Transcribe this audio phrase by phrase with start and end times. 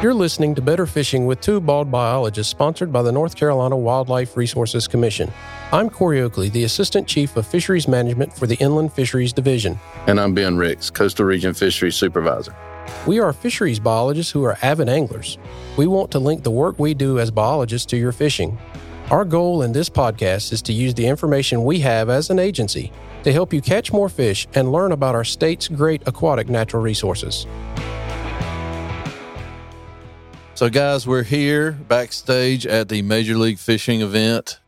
[0.00, 4.36] You're listening to Better Fishing with two bald biologists sponsored by the North Carolina Wildlife
[4.36, 5.28] Resources Commission.
[5.72, 9.76] I'm Corey Oakley, the Assistant Chief of Fisheries Management for the Inland Fisheries Division.
[10.06, 12.54] And I'm Ben Ricks, Coastal Region Fisheries Supervisor.
[13.08, 15.36] We are fisheries biologists who are avid anglers.
[15.76, 18.56] We want to link the work we do as biologists to your fishing.
[19.10, 22.92] Our goal in this podcast is to use the information we have as an agency
[23.22, 27.46] to help you catch more fish and learn about our state's great aquatic natural resources.
[30.52, 34.60] So, guys, we're here backstage at the Major League Fishing event,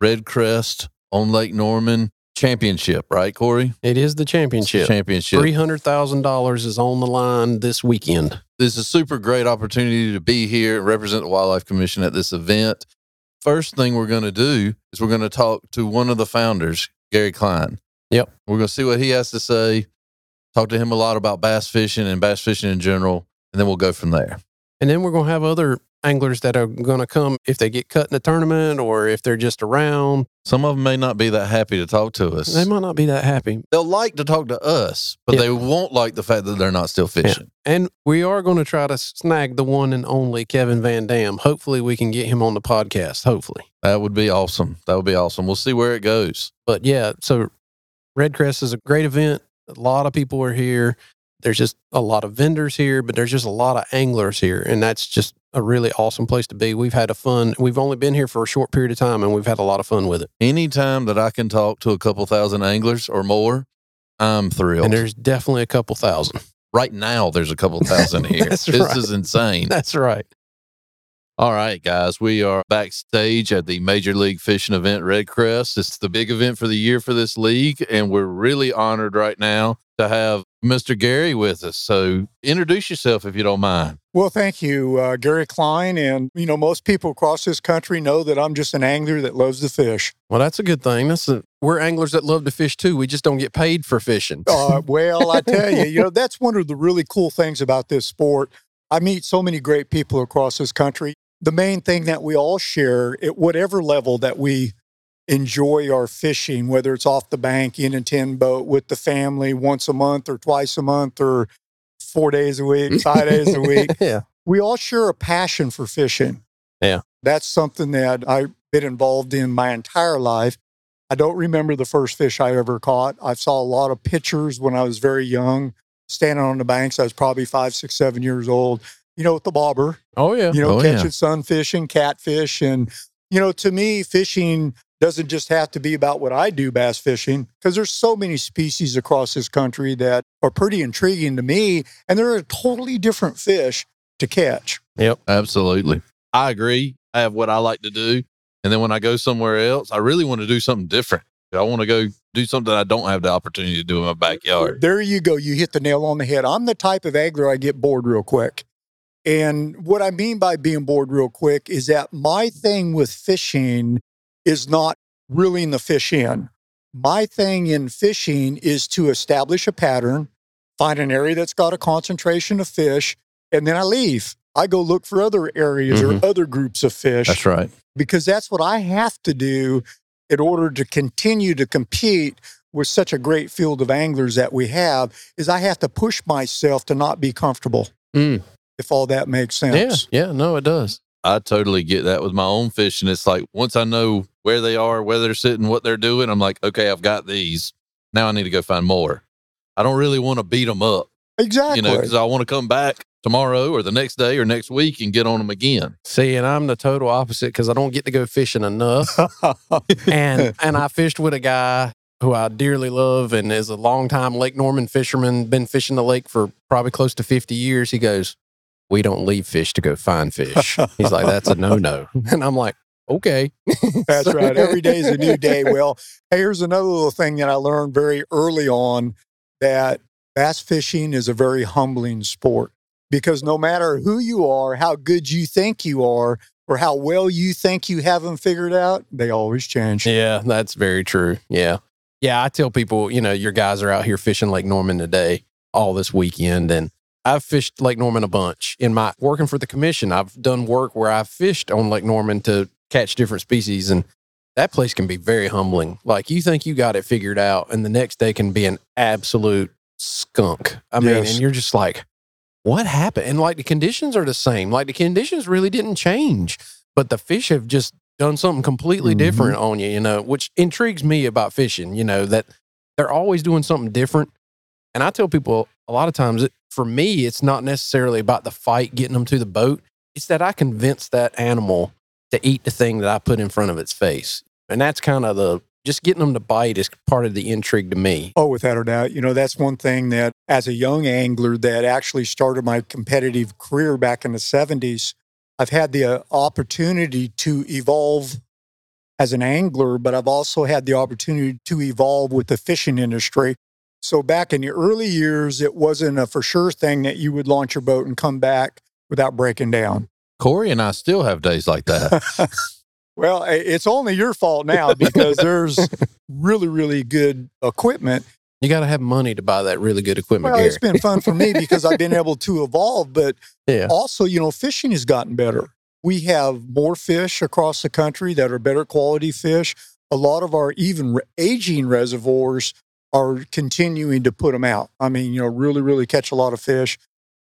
[0.00, 3.72] REDCREST on Lake Norman Championship, right, Corey?
[3.82, 4.86] It is the championship.
[4.86, 5.40] Championship.
[5.40, 8.40] $300,000 is on the line this weekend.
[8.56, 12.12] This is a super great opportunity to be here and represent the Wildlife Commission at
[12.12, 12.86] this event.
[13.44, 16.24] First thing we're going to do is we're going to talk to one of the
[16.24, 17.78] founders, Gary Klein.
[18.10, 18.30] Yep.
[18.46, 19.86] We're going to see what he has to say,
[20.54, 23.66] talk to him a lot about bass fishing and bass fishing in general, and then
[23.66, 24.38] we'll go from there.
[24.80, 27.70] And then we're going to have other anglers that are going to come if they
[27.70, 30.26] get cut in the tournament or if they're just around.
[30.44, 32.52] Some of them may not be that happy to talk to us.
[32.52, 33.62] They might not be that happy.
[33.70, 35.42] They'll like to talk to us, but Yeah.
[35.42, 37.50] they won't like the fact that they're not still fishing.
[37.64, 41.38] And we are going to try to snag the one and only Kevin VanDam.
[41.38, 43.24] Hopefully, we can get him on the podcast.
[43.24, 43.64] Hopefully.
[43.82, 44.76] That would be awesome.
[44.86, 45.46] That would be awesome.
[45.46, 46.52] We'll see where it goes.
[46.66, 47.48] But yeah, so
[48.18, 49.42] REDCREST is a great event.
[49.74, 50.98] A lot of people are here.
[51.44, 54.62] There's just a lot of vendors here, but there's just a lot of anglers here.
[54.62, 56.72] And that's just a really awesome place to be.
[56.72, 59.32] We've had a fun, we've only been here for a short period of time and
[59.34, 60.30] we've had a lot of fun with it.
[60.40, 63.66] Anytime that I can talk to a couple thousand anglers or more,
[64.18, 64.86] I'm thrilled.
[64.86, 66.40] And there's definitely a couple thousand.
[66.72, 68.46] right now, there's a couple thousand here.
[68.50, 68.96] This right.
[68.96, 69.68] is insane.
[69.68, 70.26] That's right.
[71.36, 75.76] All right, guys, we are backstage at the Major League Fishing event, REDCREST.
[75.76, 79.36] It's the big event for the year for this league, and we're really honored right
[79.36, 80.98] now to have Mr.
[80.98, 81.76] Gary with us.
[81.76, 83.98] So, introduce yourself if you don't mind.
[84.14, 85.98] Well, thank you, uh, Gary Klein.
[85.98, 89.36] And, you know, most people across this country know that I'm just an angler that
[89.36, 90.14] loves to fish.
[90.30, 91.08] Well, that's a good thing.
[91.08, 92.96] That's a, we're anglers that love to fish too.
[92.96, 94.44] We just don't get paid for fishing.
[94.46, 97.88] Uh, well, I tell you, you know, that's one of the really cool things about
[97.88, 98.50] this sport.
[98.90, 101.14] I meet so many great people across this country.
[101.40, 104.72] The main thing that we all share at whatever level that we
[105.28, 109.54] enjoy our fishing, whether it's off the bank, in a tin boat with the family
[109.54, 111.48] once a month or twice a month or
[112.00, 113.90] four days a week, five days a week.
[114.00, 114.20] yeah.
[114.44, 116.42] we all share a passion for fishing.
[116.80, 117.00] Yeah.
[117.22, 120.58] That's something that I've been involved in my entire life.
[121.08, 123.16] I don't remember the first fish I ever caught.
[123.22, 125.72] I saw a lot of pictures when I was very young,
[126.08, 126.98] standing on the banks.
[126.98, 128.80] I was probably five, six, seven years old,
[129.16, 130.52] you know, with the bobber, Oh, yeah.
[130.52, 130.96] you know, Oh, yeah.
[130.96, 132.60] catching sunfish and catfish.
[132.62, 132.90] And,
[133.30, 136.98] you know, to me, fishing doesn't just have to be about what I do bass
[136.98, 141.84] fishing, because there's so many species across this country that are pretty intriguing to me.
[142.08, 143.86] And they're a totally different fish
[144.18, 144.80] to catch.
[144.96, 146.02] Yep, absolutely.
[146.32, 146.96] I agree.
[147.12, 148.22] I have what I like to do.
[148.62, 151.24] And then when I go somewhere else, I really want to do something different.
[151.52, 154.14] I want to go do something I don't have the opportunity to do in my
[154.14, 154.80] backyard.
[154.80, 155.36] There you go.
[155.36, 156.44] You hit the nail on the head.
[156.44, 158.64] I'm the type of angler I get bored real quick.
[159.24, 164.00] And what I mean by being bored real quick is that my thing with fishing
[164.44, 164.96] is not
[165.28, 166.50] reeling the fish in.
[166.92, 170.28] My thing in fishing is to establish a pattern,
[170.78, 173.16] find an area that's got a concentration of fish,
[173.50, 174.36] and then I leave.
[174.56, 177.70] I go look for other areas or other groups of fish That's right.
[177.96, 179.82] because that's what I have to do
[180.30, 182.40] in order to continue to compete
[182.72, 186.22] with such a great field of anglers that we have is I have to push
[186.26, 187.88] myself to not be comfortable.
[188.14, 188.42] Mm.
[188.78, 189.76] If all that makes sense.
[189.76, 189.88] Yeah.
[189.88, 190.08] sense.
[190.10, 190.32] Yeah.
[190.32, 191.00] No, it does.
[191.22, 193.08] I totally get that with my own fishing.
[193.08, 196.38] It's like once I know where they are, where they're sitting, what they're doing, I'm
[196.38, 197.72] like, okay, I've got these.
[198.12, 199.24] Now I need to go find more.
[199.76, 201.76] I don't really want to beat them up, Exactly.
[201.76, 204.70] you know, because I want to come back tomorrow or the next day or next
[204.70, 205.96] week and get on them again.
[206.04, 209.08] See, and I'm the total opposite because I don't get to go fishing enough.
[210.06, 214.34] and and I fished with a guy who I dearly love and is a longtime
[214.36, 217.90] Lake Norman fisherman, been fishing the lake for probably close to 50 years.
[217.90, 218.36] He goes,
[218.90, 220.78] We don't leave fish to go find fish.
[220.96, 222.08] He's like, That's a no no.
[222.30, 222.76] And I'm like,
[223.08, 223.52] Okay.
[224.06, 224.56] That's right.
[224.56, 225.64] Every day is a new day.
[225.74, 225.98] Well,
[226.30, 229.14] here's another little thing that I learned very early on
[229.60, 230.00] that
[230.34, 232.72] bass fishing is a very humbling sport
[233.10, 237.28] because no matter who you are, how good you think you are, or how well
[237.28, 240.06] you think you have them figured out, they always change.
[240.06, 241.38] Yeah, that's very true.
[241.48, 241.78] Yeah.
[242.20, 242.42] Yeah.
[242.42, 245.92] I tell people, you know, your guys are out here fishing Lake Norman today, all
[245.94, 246.70] this weekend.
[246.70, 246.90] And
[247.24, 248.76] I've fished Lake Norman a bunch.
[248.78, 252.40] In my working for the commission, I've done work where I've fished on Lake Norman
[252.42, 253.90] to catch different species.
[253.90, 254.04] And
[254.56, 255.98] that place can be very humbling.
[256.04, 258.78] Like you think you got it figured out, and the next day can be an
[258.96, 260.76] absolute skunk.
[260.92, 261.32] I mean, Yes.
[261.32, 262.04] and you're just like,
[262.62, 263.26] what happened?
[263.26, 264.70] And like the conditions are the same.
[264.70, 266.58] Like the conditions really didn't change,
[266.94, 269.18] but the fish have just done something completely Mhm.
[269.18, 272.46] different on you, you know, which intrigues me about fishing, you know, that
[272.96, 274.30] they're always doing something different.
[274.94, 278.44] And I tell people a lot of times, it, for me, it's not necessarily about
[278.44, 279.82] the fight getting them to the boat.
[280.14, 281.92] It's that I convince that animal
[282.34, 284.42] to eat the thing that I put in front of its face.
[284.68, 287.90] And that's kind of the just getting them to bite is part of the intrigue
[287.90, 288.32] to me.
[288.36, 289.12] Oh, without a doubt.
[289.12, 293.58] You know, that's one thing that as a young angler that actually started my competitive
[293.58, 295.14] career back in the 70s,
[295.58, 298.36] I've had the uh, opportunity to evolve
[299.18, 303.54] as an angler, but I've also had the opportunity to evolve with the fishing industry.
[304.00, 307.46] So back in the early years, it wasn't a for sure thing that you would
[307.46, 310.08] launch your boat and come back without breaking down.
[310.38, 312.22] Corey and I still have days like that.
[313.16, 315.78] Well, it's only your fault now because there's
[316.28, 318.26] really, really good equipment
[318.60, 320.66] You got to have money to buy that really good equipment, Well, Gary.
[320.68, 323.36] it's been fun for me because I've been able to evolve, but
[323.68, 323.86] Yeah.
[323.88, 325.68] also, you know, fishing has gotten better.
[326.02, 329.76] We have more fish across the country that are better quality fish.
[330.10, 332.74] A lot of our even re- aging reservoirs
[333.12, 334.90] are continuing to put them out.
[334.98, 336.98] I mean, you know, really, really catch a lot of fish.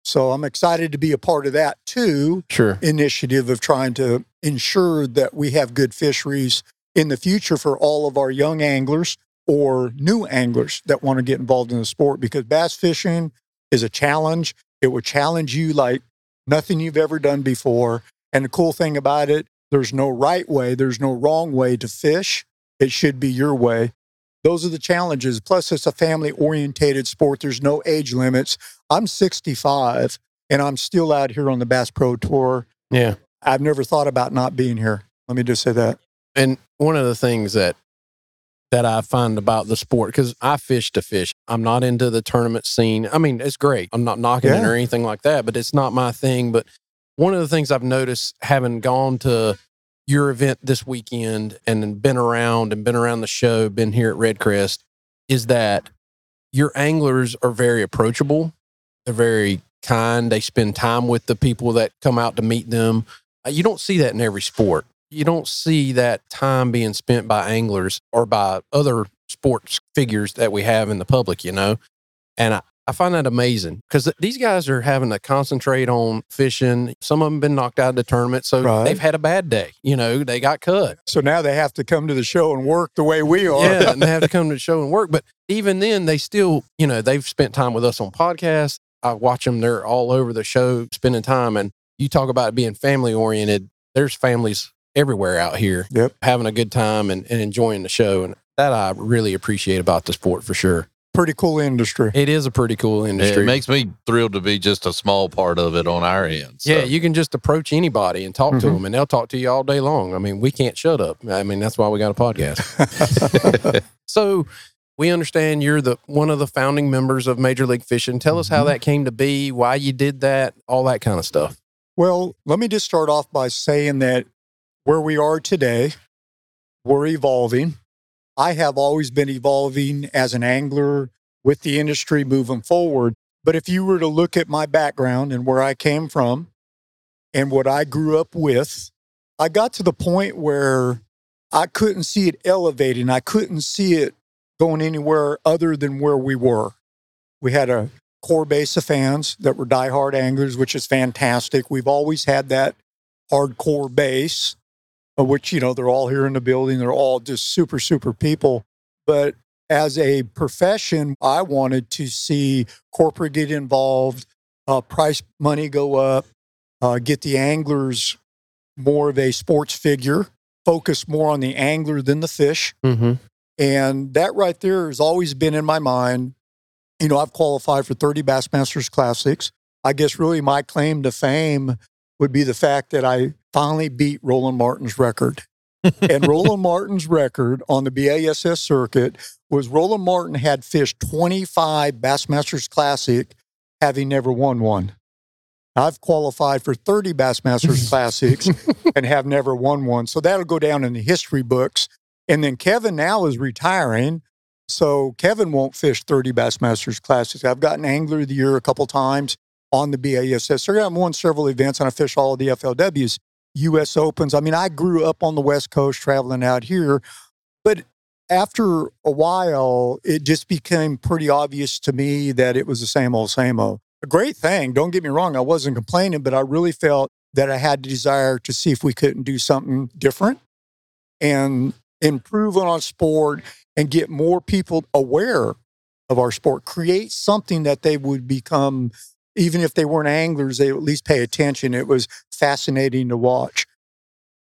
[0.03, 2.79] So I'm excited to be a part of that too Sure.
[2.81, 6.63] initiative of trying to ensure that we have good fisheries
[6.95, 11.23] in the future for all of our young anglers or new anglers that want to
[11.23, 13.31] get involved in the sport because bass fishing
[13.71, 14.55] is a challenge.
[14.81, 16.01] It will challenge you like
[16.47, 18.03] nothing you've ever done before.
[18.31, 21.87] And the cool thing about it, there's no right way, there's no wrong way to
[21.87, 22.45] fish.
[22.79, 23.91] It should be your way.
[24.43, 25.41] Those are the challenges.
[25.41, 27.41] Plus, it's a family orientated sport.
[27.41, 28.57] There's no age limits.
[28.89, 30.19] I'm 65
[30.49, 32.67] and I'm still out here on the Bass Pro Tour.
[32.91, 33.15] Yeah.
[33.41, 35.03] I've never thought about not being here.
[35.27, 35.99] Let me just say that.
[36.35, 37.75] And one of the things that
[38.71, 41.33] that I find about the sport because I fish to fish.
[41.47, 43.09] I'm not into the tournament scene.
[43.11, 43.89] I mean, it's great.
[43.91, 46.51] I'm not knocking it or anything like that, but it's not my thing.
[46.51, 46.67] But
[47.15, 49.57] one of the things I've noticed having gone to
[50.05, 54.17] your event this weekend and been around and been around the show, been here at
[54.17, 54.83] REDCREST,
[55.27, 55.89] is that
[56.51, 58.53] your anglers are very approachable.
[59.09, 60.31] They're very kind.
[60.31, 63.07] They spend time with the people that come out to meet them.
[63.43, 64.85] Uh, You don't see that in every sport.
[65.09, 70.51] You don't see that time being spent by anglers or by other sports figures that
[70.51, 71.77] we have in the public, you know?
[72.37, 76.93] And I, I find that amazing because these guys are having to concentrate on fishing.
[77.01, 78.45] Some of them been knocked out of the tournament.
[78.45, 78.83] So Right.
[78.83, 79.71] they've had a bad day.
[79.81, 80.99] You know, they got cut.
[81.07, 83.63] So now they have to come to the show and work the way we are.
[83.65, 85.09] Yeah, and they have to come to the show and work.
[85.09, 88.77] But even then, they still, you know, they've spent time with us on podcasts.
[89.03, 91.55] I watch them; they're all over the show, spending time.
[91.57, 93.69] And you talk about being family oriented.
[93.95, 96.13] There's families everywhere out here, Yep.
[96.21, 100.05] having a good time and, and enjoying the show, and that I really appreciate about
[100.05, 100.87] the sport for sure.
[101.13, 102.11] Pretty cool industry.
[102.13, 103.41] It is a pretty cool industry.
[103.43, 106.61] it makes me thrilled to be just a small part of it on our end.
[106.61, 106.71] So.
[106.71, 108.73] yeah, you can just approach anybody and talk to Mhm.
[108.73, 110.13] them, and they'll talk to you all day long.
[110.13, 111.17] I mean, we can't shut up.
[111.27, 112.59] I mean, that's why we got a podcast.
[114.05, 114.45] So
[114.99, 118.19] we understand you're the one of the founding members of Major League Fishing.
[118.19, 118.67] Tell us how Mhm.
[118.67, 121.61] that came to be, why you did that, all that kind of stuff.
[121.95, 124.27] Well, let me just start off by saying that
[124.83, 125.93] where we are today,
[126.83, 127.77] we're evolving.
[128.35, 131.11] I have always been evolving as an angler
[131.45, 133.15] with the industry moving forward.
[133.41, 136.49] But if you were to look at my background and where I came from
[137.33, 138.91] and what I grew up with,
[139.37, 141.03] I got to the point where
[141.53, 143.09] I couldn't see it elevating.
[143.09, 144.13] I couldn't see it
[144.59, 146.71] going anywhere other than where we were.
[147.41, 147.89] We had a
[148.21, 151.71] core base of fans that were diehard anglers, which is fantastic.
[151.71, 152.75] We've always had that
[153.31, 154.55] hardcore base,
[155.17, 156.79] which, you know, they're all here in the building.
[156.79, 158.65] They're all just super, super people.
[159.07, 159.35] But
[159.69, 164.25] as a profession, I wanted to see corporate get involved,
[164.67, 166.25] uh, price money go up,
[166.81, 168.17] uh, get the anglers
[168.75, 170.27] more of a sports figure,
[170.65, 172.73] focus more on the angler than the fish.
[172.85, 173.13] Mm-hmm.
[173.59, 176.33] And that right there has always been in my mind.
[176.99, 179.51] You know, I've qualified for 30 Bassmasters Classics.
[179.83, 181.75] I guess really my claim to fame
[182.19, 185.43] would be the fact that I finally beat Roland Martin's record.
[186.01, 189.17] and Roland Martin's record on the BASS circuit
[189.49, 193.33] was Roland Martin had fished 25 Bassmasters Classic,
[193.81, 194.93] having never won one.
[195.75, 198.49] I've qualified for 30 Bassmasters Classics
[198.95, 200.07] and have never won one.
[200.07, 201.87] So that'll go down in the history books.
[202.29, 204.21] And then Kevin now is retiring.
[204.69, 207.43] So Kevin won't fish 30 Bassmasters Classics.
[207.43, 209.35] I've gotten Angler of the Year a couple times
[209.71, 210.61] on the BASS.
[210.61, 213.17] So I've won several events and I fish all the FLWs.
[213.55, 213.97] U.S.
[213.97, 214.35] Opens.
[214.35, 217.01] I mean, I grew up on the West Coast traveling out here,
[217.63, 217.83] but
[218.29, 223.15] after a while, it just became pretty obvious to me that it was the same
[223.15, 223.79] old, same old.
[224.03, 224.71] A great thing.
[224.71, 225.35] Don't get me wrong.
[225.35, 228.83] I wasn't complaining, but I really felt that I had the desire to see if
[228.83, 230.39] we couldn't do something different
[231.19, 233.43] and improve on our sport
[233.75, 235.55] and get more people aware
[236.09, 238.91] of our sport, create something that they would become,
[239.35, 241.73] even if they weren't anglers, they at least pay attention.
[241.73, 243.67] It was fascinating to watch.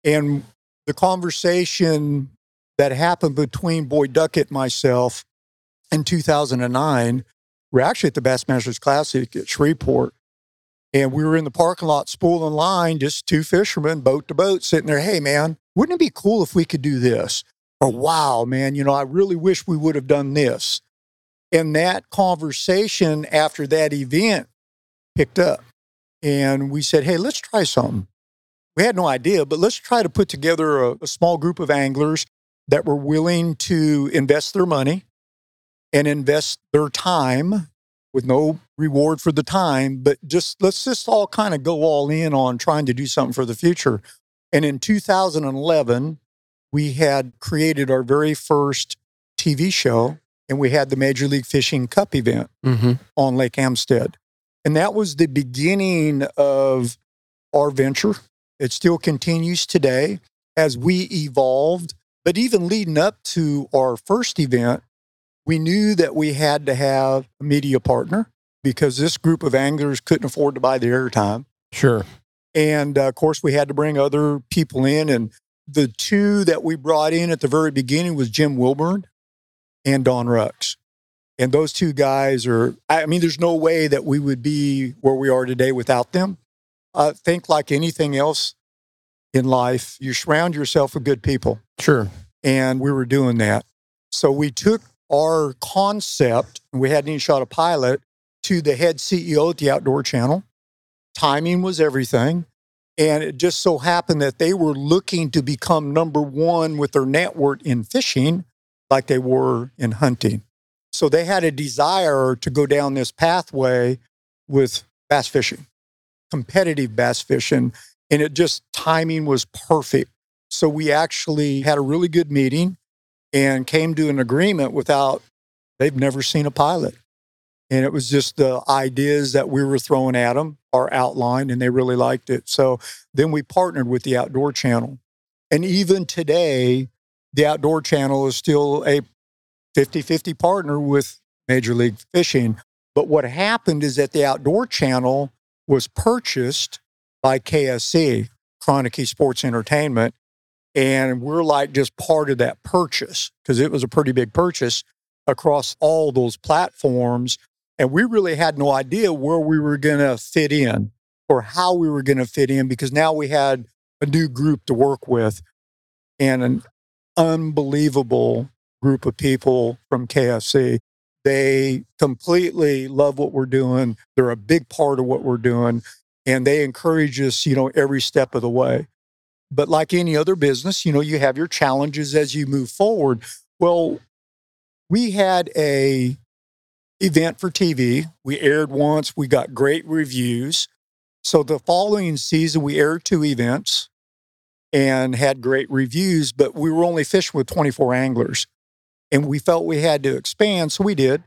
[0.04, 0.44] And
[0.88, 2.30] the conversation
[2.78, 5.24] that happened between Boyd Duckett and myself
[5.92, 7.24] in 2009,
[7.72, 10.14] we're actually at the Bassmasters Classic at Shreveport.
[10.94, 14.64] And we were in the parking lot spooling line, just two fishermen, boat to boat,
[14.64, 15.00] sitting there.
[15.00, 17.44] Hey, man, wouldn't it be cool if we could do this?
[17.80, 20.82] Or, wow, man, you know, I really wish we would have done this.
[21.52, 24.48] And that conversation after that event
[25.16, 25.64] picked up.
[26.22, 28.08] And we said, hey, let's try something.
[28.78, 31.70] We had no idea, but let's try to put together a, a small group of
[31.70, 32.26] anglers
[32.68, 35.04] that were willing to invest their money
[35.92, 37.68] and invest their time
[38.14, 42.10] with no reward for the time, but just let's just all kind of go all
[42.10, 44.02] in on trying to do something for the future.
[44.54, 46.20] And in 2011,
[46.72, 48.98] we had created our very first
[49.38, 50.18] TV show
[50.50, 52.94] and we had the Major League Fishing Cup event Mm-hmm.
[53.16, 54.18] on Lake Amistad.
[54.66, 56.98] And that was the beginning of
[57.54, 58.16] our venture.
[58.60, 60.20] It still continues today
[60.56, 61.94] as we evolved.
[62.24, 64.84] But even leading up to our first event,
[65.46, 68.30] we knew that we had to have a media partner
[68.64, 71.46] because this group of anglers couldn't afford to buy the airtime.
[71.72, 72.06] Sure.
[72.54, 75.10] And uh, of course, we had to bring other people in.
[75.10, 75.32] And
[75.68, 79.06] the two that we brought in at the very beginning was Jim Wilburn
[79.86, 80.76] and Don Rucks.
[81.40, 85.16] And those two guys are, I mean, there's no way that we would be where
[85.16, 86.38] we are today without them.
[86.94, 88.54] I think, like anything else
[89.34, 91.60] in life, you surround yourself with good people.
[91.80, 92.10] Sure.
[92.44, 93.66] And we were doing that.
[94.12, 94.82] So we took
[95.12, 98.02] our concept, and we hadn't even shot a pilot,
[98.44, 100.44] to the head CEO at the Outdoor Channel.
[101.14, 102.46] Timing was everything.
[102.98, 107.06] And it just so happened that they were looking to become number one with their
[107.06, 108.46] network in fishing,
[108.90, 110.44] like they were in hunting.
[110.92, 113.98] So they had a desire to go down this pathway
[114.48, 115.68] with bass fishing,
[116.30, 117.74] competitive bass fishing.
[118.10, 120.12] And it just timing was perfect.
[120.50, 122.78] So we actually had a really good meeting
[123.32, 125.22] and came to an agreement without,
[125.80, 126.96] they've never seen a pilot.
[127.70, 131.62] And it was just the ideas that we were throwing at them are outlined and
[131.62, 132.48] they really liked it.
[132.48, 132.80] So
[133.14, 135.00] then we partnered with the Outdoor Channel.
[135.50, 136.90] And even today,
[137.34, 139.02] the Outdoor Channel is still a
[139.76, 142.58] 50 50 partner with Major League Fishing.
[142.96, 145.32] But what happened is that the Outdoor Channel
[145.68, 146.80] was purchased
[147.22, 148.30] by KSE,
[148.62, 150.14] Kroenke Sports Entertainment.
[150.74, 154.84] And we're like just part of that purchase because it was a pretty big purchase
[155.28, 157.38] across all those platforms.
[157.78, 160.92] And we really had no idea where we were going to fit in
[161.28, 163.66] or how we were going to fit in because now we had
[164.02, 165.42] a new group to work with
[166.20, 166.64] and an
[167.18, 168.50] unbelievable
[168.82, 170.80] group of people from KSE.
[171.24, 173.98] They completely love what we're doing.
[174.16, 175.84] They're a big part of what we're doing
[176.26, 178.88] and they encourage us, you know, every step of the way.
[179.50, 183.24] But like any other business, you know, you have your challenges as you move forward.
[183.60, 184.00] Well,
[184.90, 186.18] we had a
[187.02, 188.12] event for TV.
[188.24, 189.18] We aired once.
[189.18, 190.68] We got great reviews.
[191.24, 193.90] So the following season, we aired two events
[194.74, 198.48] and had great reviews, but we were only fishing with 24 anglers.
[199.12, 201.24] And we felt we had to expand, so we did.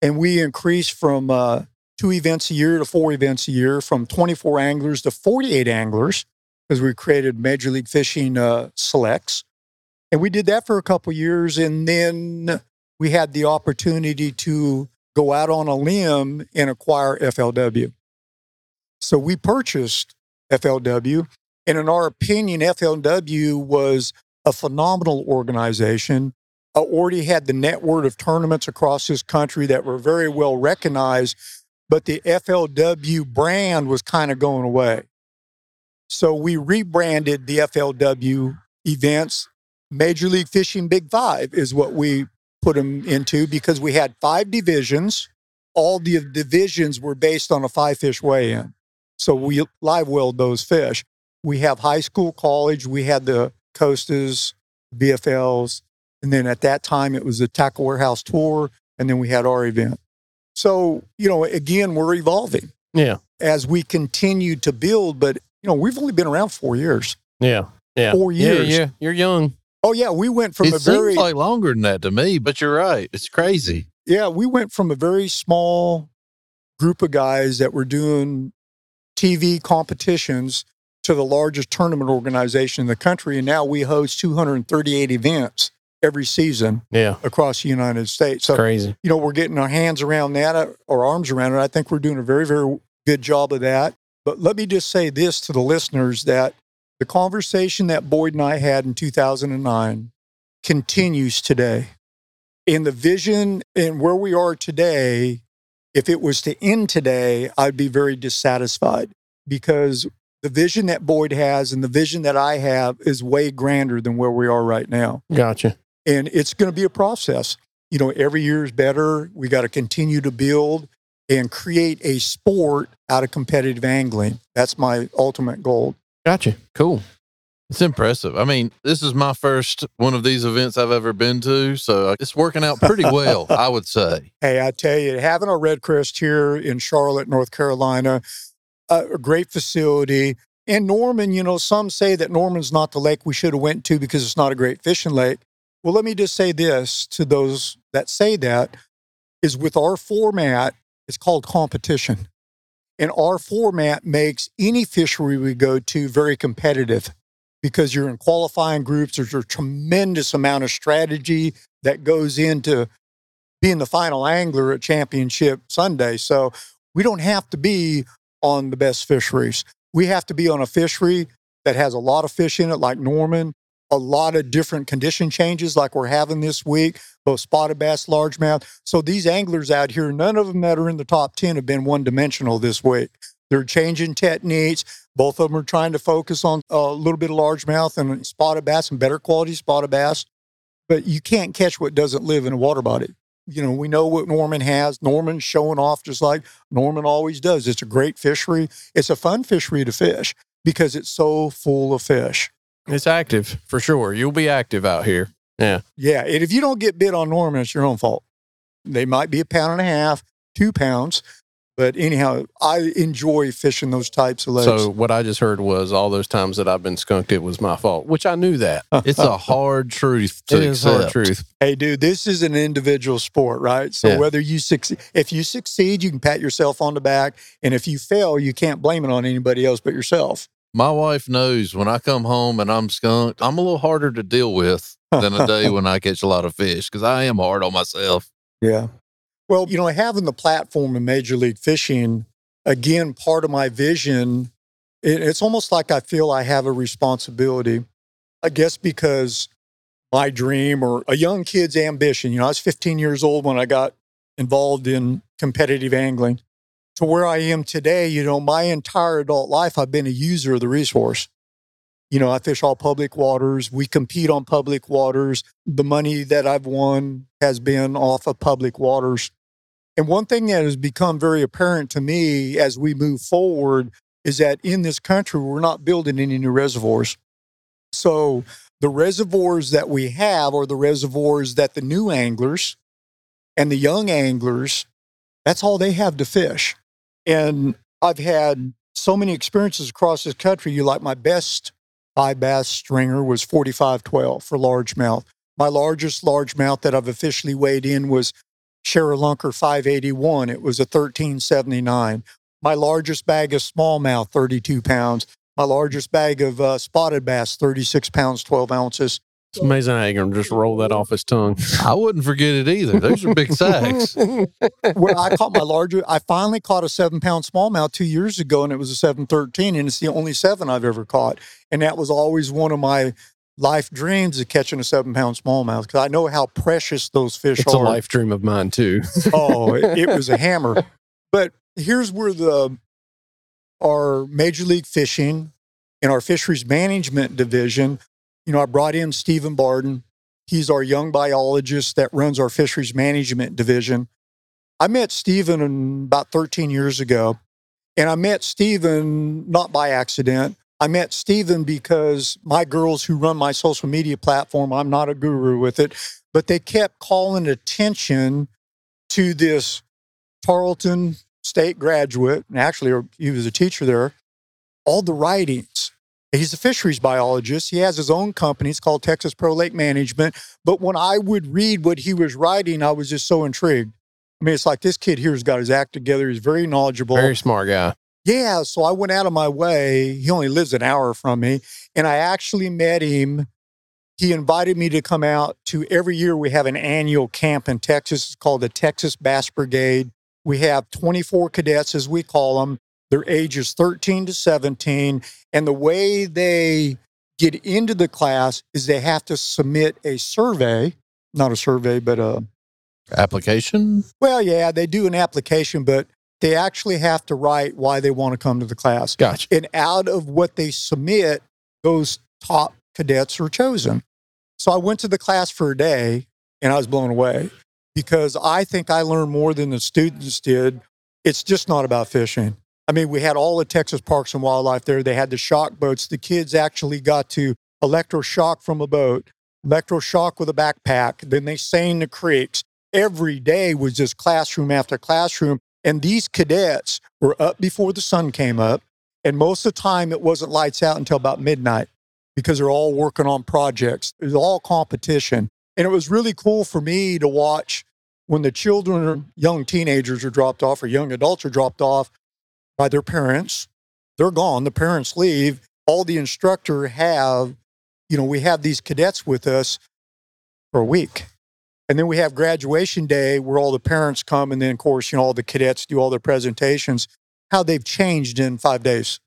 [0.00, 1.62] And we increased from uh,
[1.98, 6.24] two events a year to four events a year, from 24 anglers to 48 anglers,
[6.68, 9.42] because we created Major League Fishing uh, Selects.
[10.12, 11.58] And we did that for a couple years.
[11.58, 12.60] And then
[13.00, 17.92] we had the opportunity to go out on a limb and acquire FLW.
[19.00, 20.14] So we purchased
[20.52, 21.26] FLW.
[21.66, 24.12] And in our opinion, FLW was
[24.44, 26.32] a phenomenal organization.
[26.74, 31.36] Uh, already had the network of tournaments across this country that were very well recognized,
[31.88, 35.02] but the FLW brand was kind of going away.
[36.08, 39.48] So we rebranded the FLW events.
[39.90, 42.26] Major League Fishing Big Five is what we
[42.62, 45.28] put them into because we had five divisions.
[45.74, 48.74] All the divisions were based on a five fish weigh in.
[49.18, 51.04] So we live welled those fish.
[51.42, 52.86] We have high school, college.
[52.86, 54.54] We had the Costas,
[54.96, 55.82] BFLs.
[56.22, 58.70] And then at that time, it was the Tackle Warehouse Tour.
[58.98, 60.00] And then we had our event.
[60.54, 63.18] So, you know, again, we're evolving Yeah.
[63.40, 65.20] as we continue to build.
[65.20, 67.16] But You know, we've only been around four years.
[67.40, 67.64] Yeah.
[67.96, 68.12] Yeah.
[68.12, 68.68] Four years.
[68.68, 68.88] Yeah, yeah.
[69.00, 69.54] You're young.
[69.82, 72.38] Oh yeah, we went from it a seems very like longer than that to me,
[72.38, 73.08] but you're right.
[73.12, 73.86] It's crazy.
[74.06, 76.08] yeah, we went from a very small
[76.80, 78.52] group of guys that were doing
[79.16, 80.64] TV competitions
[81.04, 85.70] to the largest tournament organization in the country, and now we host 238 events
[86.02, 87.16] every season Yeah.
[87.24, 88.44] across the United States.
[88.46, 88.96] So Crazy.
[89.02, 91.58] you know, we're getting our hands around that, uh, our arms around it.
[91.58, 93.94] I think we're doing a very, very good job of that.
[94.24, 96.54] But let me just say this to the listeners that
[96.98, 100.10] the conversation that Boyd and I had in 2009
[100.62, 101.88] continues today.
[102.66, 105.40] And the vision and where we are today,
[105.94, 109.10] if it was to end today, I'd be very dissatisfied
[109.46, 110.06] because
[110.42, 114.16] the vision that Boyd has and the vision that I have is way grander than
[114.16, 115.76] where we are right now Gotcha.
[116.06, 117.56] and it's going to be a process.
[117.90, 119.30] You know, every year is better.
[119.34, 120.88] We got to continue to build
[121.28, 124.40] and create a sport out of competitive angling.
[124.54, 125.94] That's my ultimate goal.
[126.24, 126.56] Gotcha.
[126.74, 127.02] Cool.
[127.70, 128.36] It's impressive.
[128.36, 132.14] I mean, this is my first one of these events I've ever been to, so
[132.18, 134.32] it's working out pretty well, I would say.
[134.40, 138.22] Hey, I tell you, having a REDCREST here in Charlotte, North Carolina,
[138.88, 140.36] uh, a great facility.
[140.66, 143.84] And Norman, you know, some say that Norman's not the lake we should have went
[143.84, 145.40] to because it's not a great fishing lake.
[145.82, 148.76] Well, let me just say this to those that say that
[149.42, 150.74] is with our format,
[151.06, 152.28] it's called competition.
[152.98, 157.14] And our format makes any fishery we go to very competitive
[157.62, 159.16] because you're in qualifying groups.
[159.16, 162.88] There's a tremendous amount of strategy that goes into
[163.60, 166.16] being the final angler at Championship Sunday.
[166.16, 166.52] So
[166.94, 168.04] we don't have to be
[168.42, 169.64] on the best fisheries.
[169.92, 171.28] We have to be on a fishery
[171.64, 173.54] that has a lot of fish in it, like Norman,
[173.90, 178.64] a lot of different condition changes, like we're having this week, both spotted bass, largemouth.
[178.84, 181.66] So these anglers out here, none of them that are in the top 10 have
[181.66, 183.10] been one dimensional this week.
[183.50, 184.84] They're changing techniques.
[185.16, 188.64] Both of them are trying to focus on a little bit of largemouth and spotted
[188.64, 190.26] bass and better quality spotted bass.
[190.88, 193.14] But you can't catch what doesn't live in a water body
[193.48, 195.00] you know, we know what Norman has.
[195.00, 197.66] Norman's showing off just like Norman always does.
[197.66, 198.68] It's a great fishery.
[198.94, 202.50] It's a fun fishery to fish because it's so full of fish.
[202.88, 204.12] It's active for sure.
[204.14, 205.30] You'll be active out here.
[205.58, 205.80] Yeah.
[205.96, 206.22] Yeah.
[206.24, 208.22] And if you don't get bit on Norman, it's your own fault.
[208.84, 210.22] They might be a pound and a half,
[210.54, 211.22] two pounds.
[211.76, 214.66] But anyhow, I enjoy fishing those types of lakes.
[214.66, 217.60] So what I just heard was all those times that I've been skunked, it was
[217.60, 218.84] my fault, which I knew that.
[219.04, 221.00] It's a hard truth to It is accept.
[221.02, 221.44] hard truth.
[221.60, 223.94] hey, dude, this is an individual sport, right?
[223.94, 224.18] So Yeah.
[224.18, 227.34] whether you succeed, if you succeed, you can pat yourself on the back.
[227.62, 230.48] And if you fail, you can't blame it on anybody else but yourself.
[230.74, 234.22] My wife knows when I come home and I'm skunked, I'm a little harder to
[234.22, 237.38] deal with than a day when I catch a lot of fish because I am
[237.38, 238.30] hard on myself.
[238.60, 238.88] Yeah.
[239.48, 242.26] Well, you know, having the platform in Major League Fishing,
[242.66, 244.50] again, part of my vision,
[245.02, 247.84] it, it's almost like I feel I have a responsibility.
[248.42, 249.48] I guess because
[250.12, 253.58] my dream or a young kid's ambition, you know, I was 15 years old when
[253.58, 253.94] I got
[254.36, 256.40] involved in competitive angling.
[256.98, 260.54] To where I am today, you know, my entire adult life, I've been a user
[260.54, 261.28] of the resource.
[262.10, 263.70] You know, I fish all public waters.
[263.70, 265.44] We compete on public waters.
[265.64, 269.30] The money that I've won has been off of public waters.
[269.96, 273.92] And one thing that has become very apparent to me as we move forward
[274.24, 277.16] is that in this country, we're not building any new reservoirs.
[277.92, 278.42] So
[278.80, 282.76] the reservoirs that we have are the reservoirs that the new anglers
[283.56, 284.84] and the young anglers,
[285.44, 286.74] that's all they have to fish.
[287.28, 290.72] And I've had so many experiences across this country.
[290.72, 291.72] You like my best
[292.16, 295.24] high bass stringer was 4512 for largemouth.
[295.58, 298.32] My largest largemouth that I've officially weighed in was
[298.84, 300.48] ShareLunker 581.
[300.48, 302.24] It was a 1379.
[302.62, 305.26] My largest bag of smallmouth, 32 pounds.
[305.56, 309.20] My largest bag of uh, spotted bass, 36 pounds, 12 ounces.
[309.52, 311.56] It's amazing how you can just roll that off his tongue.
[311.84, 313.00] I wouldn't forget it either.
[313.00, 314.14] Those are big sacks.
[314.96, 318.62] well, I caught my larger, I finally caught a seven pound smallmouth two years ago,
[318.64, 321.38] and it was a 713, and it's the only seven I've ever caught.
[321.70, 323.14] And that was always one of my
[323.58, 327.58] life dreams of catching a seven pound smallmouth because I know how precious those fish
[327.60, 327.62] are.
[327.62, 329.02] It's a life dream of mine too.
[329.32, 330.84] oh, it, it was a hammer.
[331.32, 332.76] But here's where the
[333.82, 335.52] our Major League Fishing
[336.02, 337.98] and our fisheries management division,
[338.48, 340.04] you know, I brought in Stephen Barden.
[340.46, 344.08] He's our young biologist that runs our fisheries management division.
[344.80, 347.38] I met Stephen about 13 years ago,
[347.94, 350.56] and I met Stephen not by accident.
[350.80, 355.14] I met Stephen because my girls who run my social media platform, I'm not a
[355.14, 355.92] guru with it,
[356.32, 358.48] but they kept calling attention
[359.10, 359.82] to this
[360.42, 364.14] Tarleton State graduate, and actually he was a teacher there,
[364.86, 365.87] all the writings.
[366.32, 367.70] He's a fisheries biologist.
[367.70, 368.70] He has his own company.
[368.70, 370.36] It's called Texas Pro Lake Management.
[370.64, 373.92] But when I would read what he was writing, I was just so intrigued.
[374.40, 376.28] I mean, it's like this kid here has got his act together.
[376.28, 377.16] He's very knowledgeable.
[377.16, 377.94] Very smart guy.
[378.24, 378.62] Yeah.
[378.62, 380.14] So I went out of my way.
[380.14, 381.60] He only lives an hour from me.
[381.94, 383.46] And I actually met him.
[384.18, 387.78] He invited me to come out to every year we have an annual camp in
[387.78, 388.26] Texas.
[388.26, 390.10] It's called the Texas Bass Brigade.
[390.44, 392.78] We have 24 cadets, as we call them.
[393.10, 395.22] Their ages 13 to 17.
[395.52, 396.98] And the way they
[397.38, 400.94] get into the class is they have to submit a survey,
[401.32, 402.44] not a survey, but a,
[403.16, 404.04] Application?
[404.20, 406.06] well, yeah, they do an application, but
[406.40, 409.16] they actually have to write why they want to come to the class.
[409.16, 409.48] Gotcha.
[409.50, 411.42] And out of what they submit,
[411.82, 414.02] those top cadets are chosen.
[414.58, 416.26] So I went to the class for a day
[416.60, 417.50] and I was blown away
[417.94, 420.80] because I think I learned more than the students did.
[421.24, 422.56] It's just not about fishing.
[422.88, 425.02] I mean, we had all the Texas Parks and Wildlife there.
[425.02, 426.06] They had the shock boats.
[426.06, 429.30] The kids actually got to electroshock from a boat,
[429.64, 431.20] electroshock with a backpack.
[431.20, 432.64] Then they sang the creeks.
[432.94, 435.58] Every day was just classroom after classroom.
[435.84, 438.80] And these cadets were up before the sun came up.
[439.22, 441.88] And most of the time, it wasn't lights out until about midnight
[442.34, 444.14] because they're all working on projects.
[444.18, 445.50] It was all competition.
[445.76, 447.84] And it was really cool for me to watch
[448.26, 452.10] when the children or young teenagers are dropped off or young adults are dropped off
[452.78, 453.68] by their parents.
[454.16, 454.64] They're gone.
[454.64, 455.60] The parents leave.
[455.86, 457.56] All the instructor have,
[458.08, 459.78] you know, we have these cadets with us
[460.72, 461.26] for a week.
[461.88, 464.52] And then we have graduation day where all the parents come.
[464.52, 467.08] And then, of course, you know, all the cadets do all their presentations,
[467.50, 469.20] how they've changed in five days.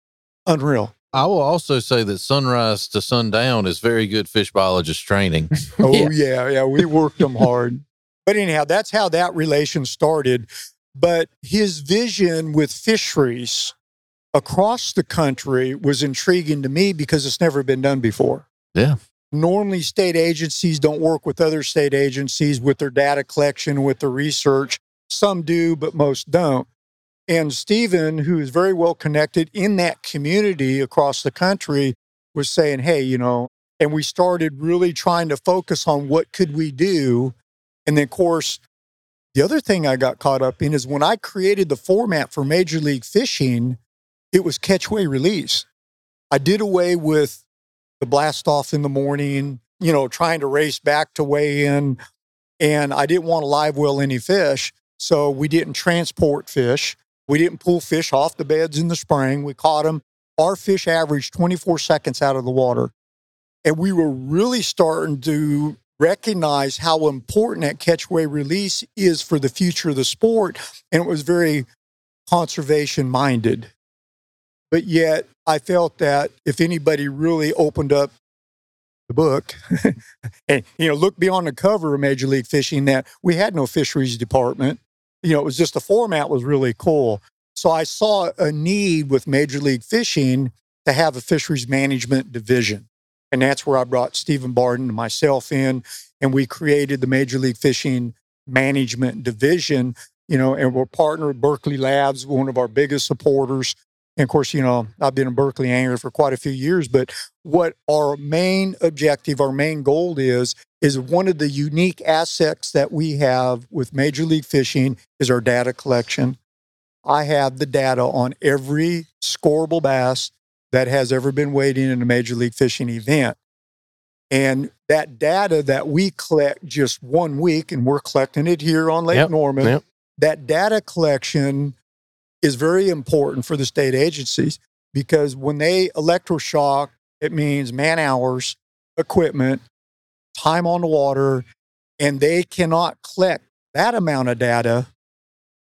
[0.45, 0.95] Unreal.
[1.13, 5.49] I will also say that sunrise to sundown is very good fish biologist training.
[5.79, 6.09] Oh, Yeah.
[6.11, 6.49] yeah.
[6.49, 7.81] yeah, We worked them hard.
[8.25, 10.47] But anyhow, that's how that relation started.
[10.95, 13.73] But his vision with fisheries
[14.33, 18.47] across the country was intriguing to me because it's never been done before.
[18.73, 18.95] Yeah.
[19.31, 24.09] Normally, state agencies don't work with other state agencies with their data collection, with their
[24.09, 24.79] research.
[25.09, 26.67] Some do, but most don't.
[27.27, 31.93] And Stephen, who is very well connected in that community across the country,
[32.33, 33.47] was saying, hey, you know,
[33.79, 37.33] and we started really trying to focus on what could we do.
[37.87, 38.59] And then, of course,
[39.33, 42.43] the other thing I got caught up in is when I created the format for
[42.43, 43.77] Major League Fishing,
[44.31, 45.65] it was catch, weigh, release.
[46.29, 47.43] I did away with
[47.99, 51.97] the blast off in the morning, you know, trying to race back to weigh in.
[52.59, 54.73] And I didn't want to live well any fish.
[54.97, 56.95] So we didn't transport fish.
[57.27, 59.43] We didn't pull fish off the beds in the spring.
[59.43, 60.03] We caught them.
[60.37, 62.91] Our fish averaged 24 seconds out of the water.
[63.63, 69.47] And we were really starting to recognize how important that catch-weigh release is for the
[69.47, 70.57] future of the sport.
[70.91, 71.65] And it was very
[72.27, 73.67] conservation minded.
[74.71, 78.11] But yet, I felt that if anybody really opened up
[79.07, 79.55] the book
[80.47, 83.67] and you know looked beyond the cover of Major League Fishing, that we had no
[83.67, 84.79] fisheries department.
[85.21, 87.21] You know, it was just the format was really cool.
[87.53, 90.51] So I saw a need with Major League Fishing
[90.85, 92.87] to have a fisheries management division.
[93.31, 95.83] And that's where I brought Stephen Barden and myself in,
[96.19, 98.13] and we created the Major League Fishing
[98.45, 99.95] Management Division.
[100.27, 103.75] You know, and we're partnered with Berkley Labs, one of our biggest supporters.
[104.17, 106.87] And of course, you know, I've been a Berkeley angler for quite a few years,
[106.87, 107.13] but
[107.43, 112.91] what our main objective, our main goal is, is one of the unique assets that
[112.91, 116.37] we have with Major League Fishing is our data collection.
[117.03, 120.31] I have the data on every scoreable bass
[120.71, 123.37] that has ever been in in a Major League Fishing event.
[124.29, 129.05] And that data that we collect just one week, and we're collecting it here on
[129.05, 129.83] Lake Yep, Norman, yep.
[130.17, 131.75] that data collection
[132.41, 134.57] is very important for the state agencies
[134.93, 138.55] because when they electroshock, it means man hours,
[138.97, 139.61] equipment,
[140.35, 141.43] time on the water,
[141.99, 144.87] and they cannot collect that amount of data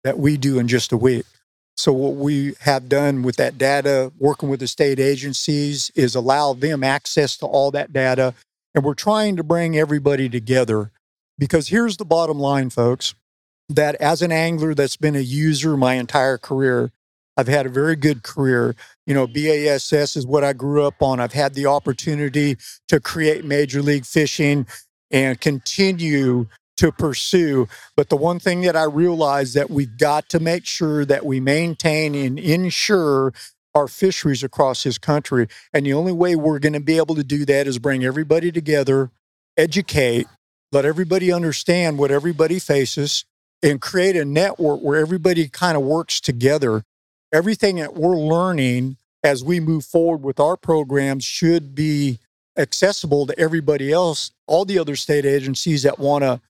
[0.05, 1.27] that we do in just a week.
[1.77, 6.53] So, what we have done with that data, working with the state agencies, is allow
[6.53, 8.35] them access to all that data.
[8.75, 10.91] And we're trying to bring everybody together
[11.39, 13.15] because here's the bottom line, folks
[13.71, 16.91] that as an angler that's been a user my entire career,
[17.37, 18.75] I've had a very good career.
[19.07, 21.21] You know, BASS is what I grew up on.
[21.21, 24.67] I've had the opportunity to create Major League Fishing
[25.11, 26.49] and continue
[26.81, 27.69] to pursue.
[27.95, 31.39] But the one thing that I realized that we've got to make sure that we
[31.39, 33.35] maintain and ensure
[33.75, 35.47] our fisheries across this country.
[35.75, 38.51] And the only way we're going to be able to do that is bring everybody
[38.51, 39.11] together,
[39.59, 40.27] educate,
[40.73, 43.27] let everybody understand what everybody faces,
[43.63, 46.83] and create a network where everybody kind of works together.
[47.31, 52.19] Everything that we're learning as we move forward with our programs should be
[52.57, 56.41] accessible to everybody else, all the other state agencies that want to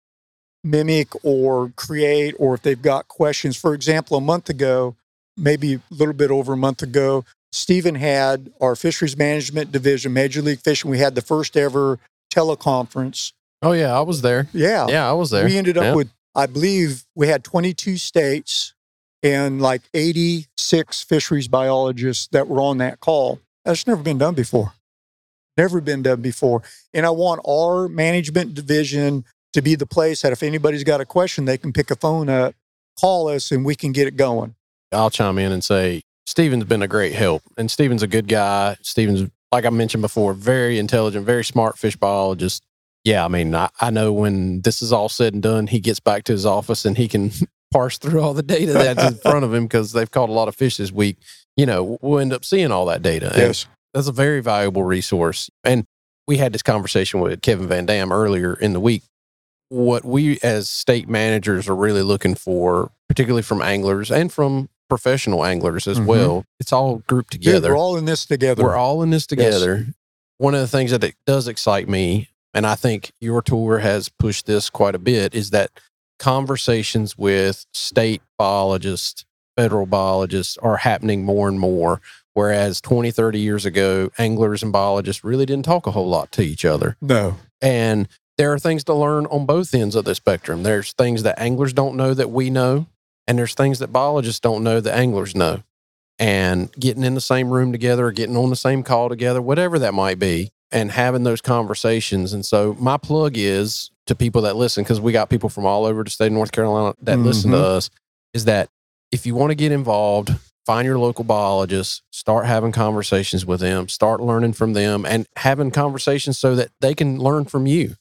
[0.65, 3.57] mimic or create, or if they've got questions.
[3.57, 4.97] For example, a month ago,
[5.37, 10.43] maybe a little bit over a month ago, Stephen had our fisheries management division, Major
[10.43, 10.91] League Fishing.
[10.91, 11.99] We had the first ever
[12.33, 13.33] teleconference.
[13.63, 14.49] Oh yeah, I was there.
[14.53, 14.87] Yeah.
[14.89, 15.45] Yeah, I was there.
[15.45, 15.95] We ended up Yeah.
[15.95, 18.73] with, I believe, we had 22 states
[19.23, 23.41] and like 86 fisheries biologists that were on that call.
[23.65, 24.73] That's never been done before.
[25.57, 26.63] Never been done before.
[26.95, 31.05] And I want our management division to be the place that if anybody's got a
[31.05, 32.55] question, they can pick a phone up,
[33.01, 34.55] call us, and we can get it going.
[34.93, 37.43] I'll chime in and say Steven's been a great help.
[37.57, 38.77] And Steven's a good guy.
[38.83, 42.65] Steven's, like I mentioned before, very intelligent, very smart fish biologist.
[43.05, 46.01] Yeah, I mean, I, I know when this is all said and done, he gets
[46.01, 47.33] back to his office and he can
[47.73, 50.49] parse through all the data that's in front of him because they've caught a lot
[50.49, 51.17] of fish this week.
[51.57, 53.27] You know, we'll end up seeing all that data.
[53.27, 53.41] And
[53.95, 55.51] that's a very valuable resource.
[55.65, 55.85] And
[56.27, 59.03] we had this conversation with Kevin VanDam earlier in the week.
[59.71, 65.45] What we as state managers are really looking for, particularly from anglers and from professional
[65.45, 66.07] anglers as Mhm.
[66.07, 67.71] well, it's all grouped Dude, together.
[67.71, 68.63] we're all in this together.
[68.65, 69.87] We're all in this together.
[70.39, 74.47] One of the things that does excite me, and I think your tour has pushed
[74.47, 75.71] this quite a bit, is that
[76.19, 79.25] conversations with state biologists,
[79.57, 82.01] federal biologists are happening more and more.
[82.35, 86.43] Whereas 20, 30 years ago, anglers and biologists really didn't talk a whole lot to
[86.43, 86.97] each other.
[87.01, 87.37] no.
[87.63, 88.09] And
[88.41, 90.63] there are things to learn on both ends of the spectrum.
[90.63, 92.87] There's things that anglers don't know that we know,
[93.27, 95.63] and there's things that biologists don't know that anglers know.
[96.19, 99.79] And getting in the same room together, or getting on the same call together, whatever
[99.81, 102.33] that might be, and having those conversations.
[102.33, 105.85] And so, my plug is to people that listen, because we got people from all
[105.85, 107.77] over the state of North Carolina that listen to Mhm.
[107.77, 107.91] us,
[108.33, 108.71] is that
[109.13, 110.31] if you want to get involved,
[110.65, 115.71] find your local biologists, start having conversations with them, start learning from them, and having
[115.71, 117.97] conversations so that they can learn from you.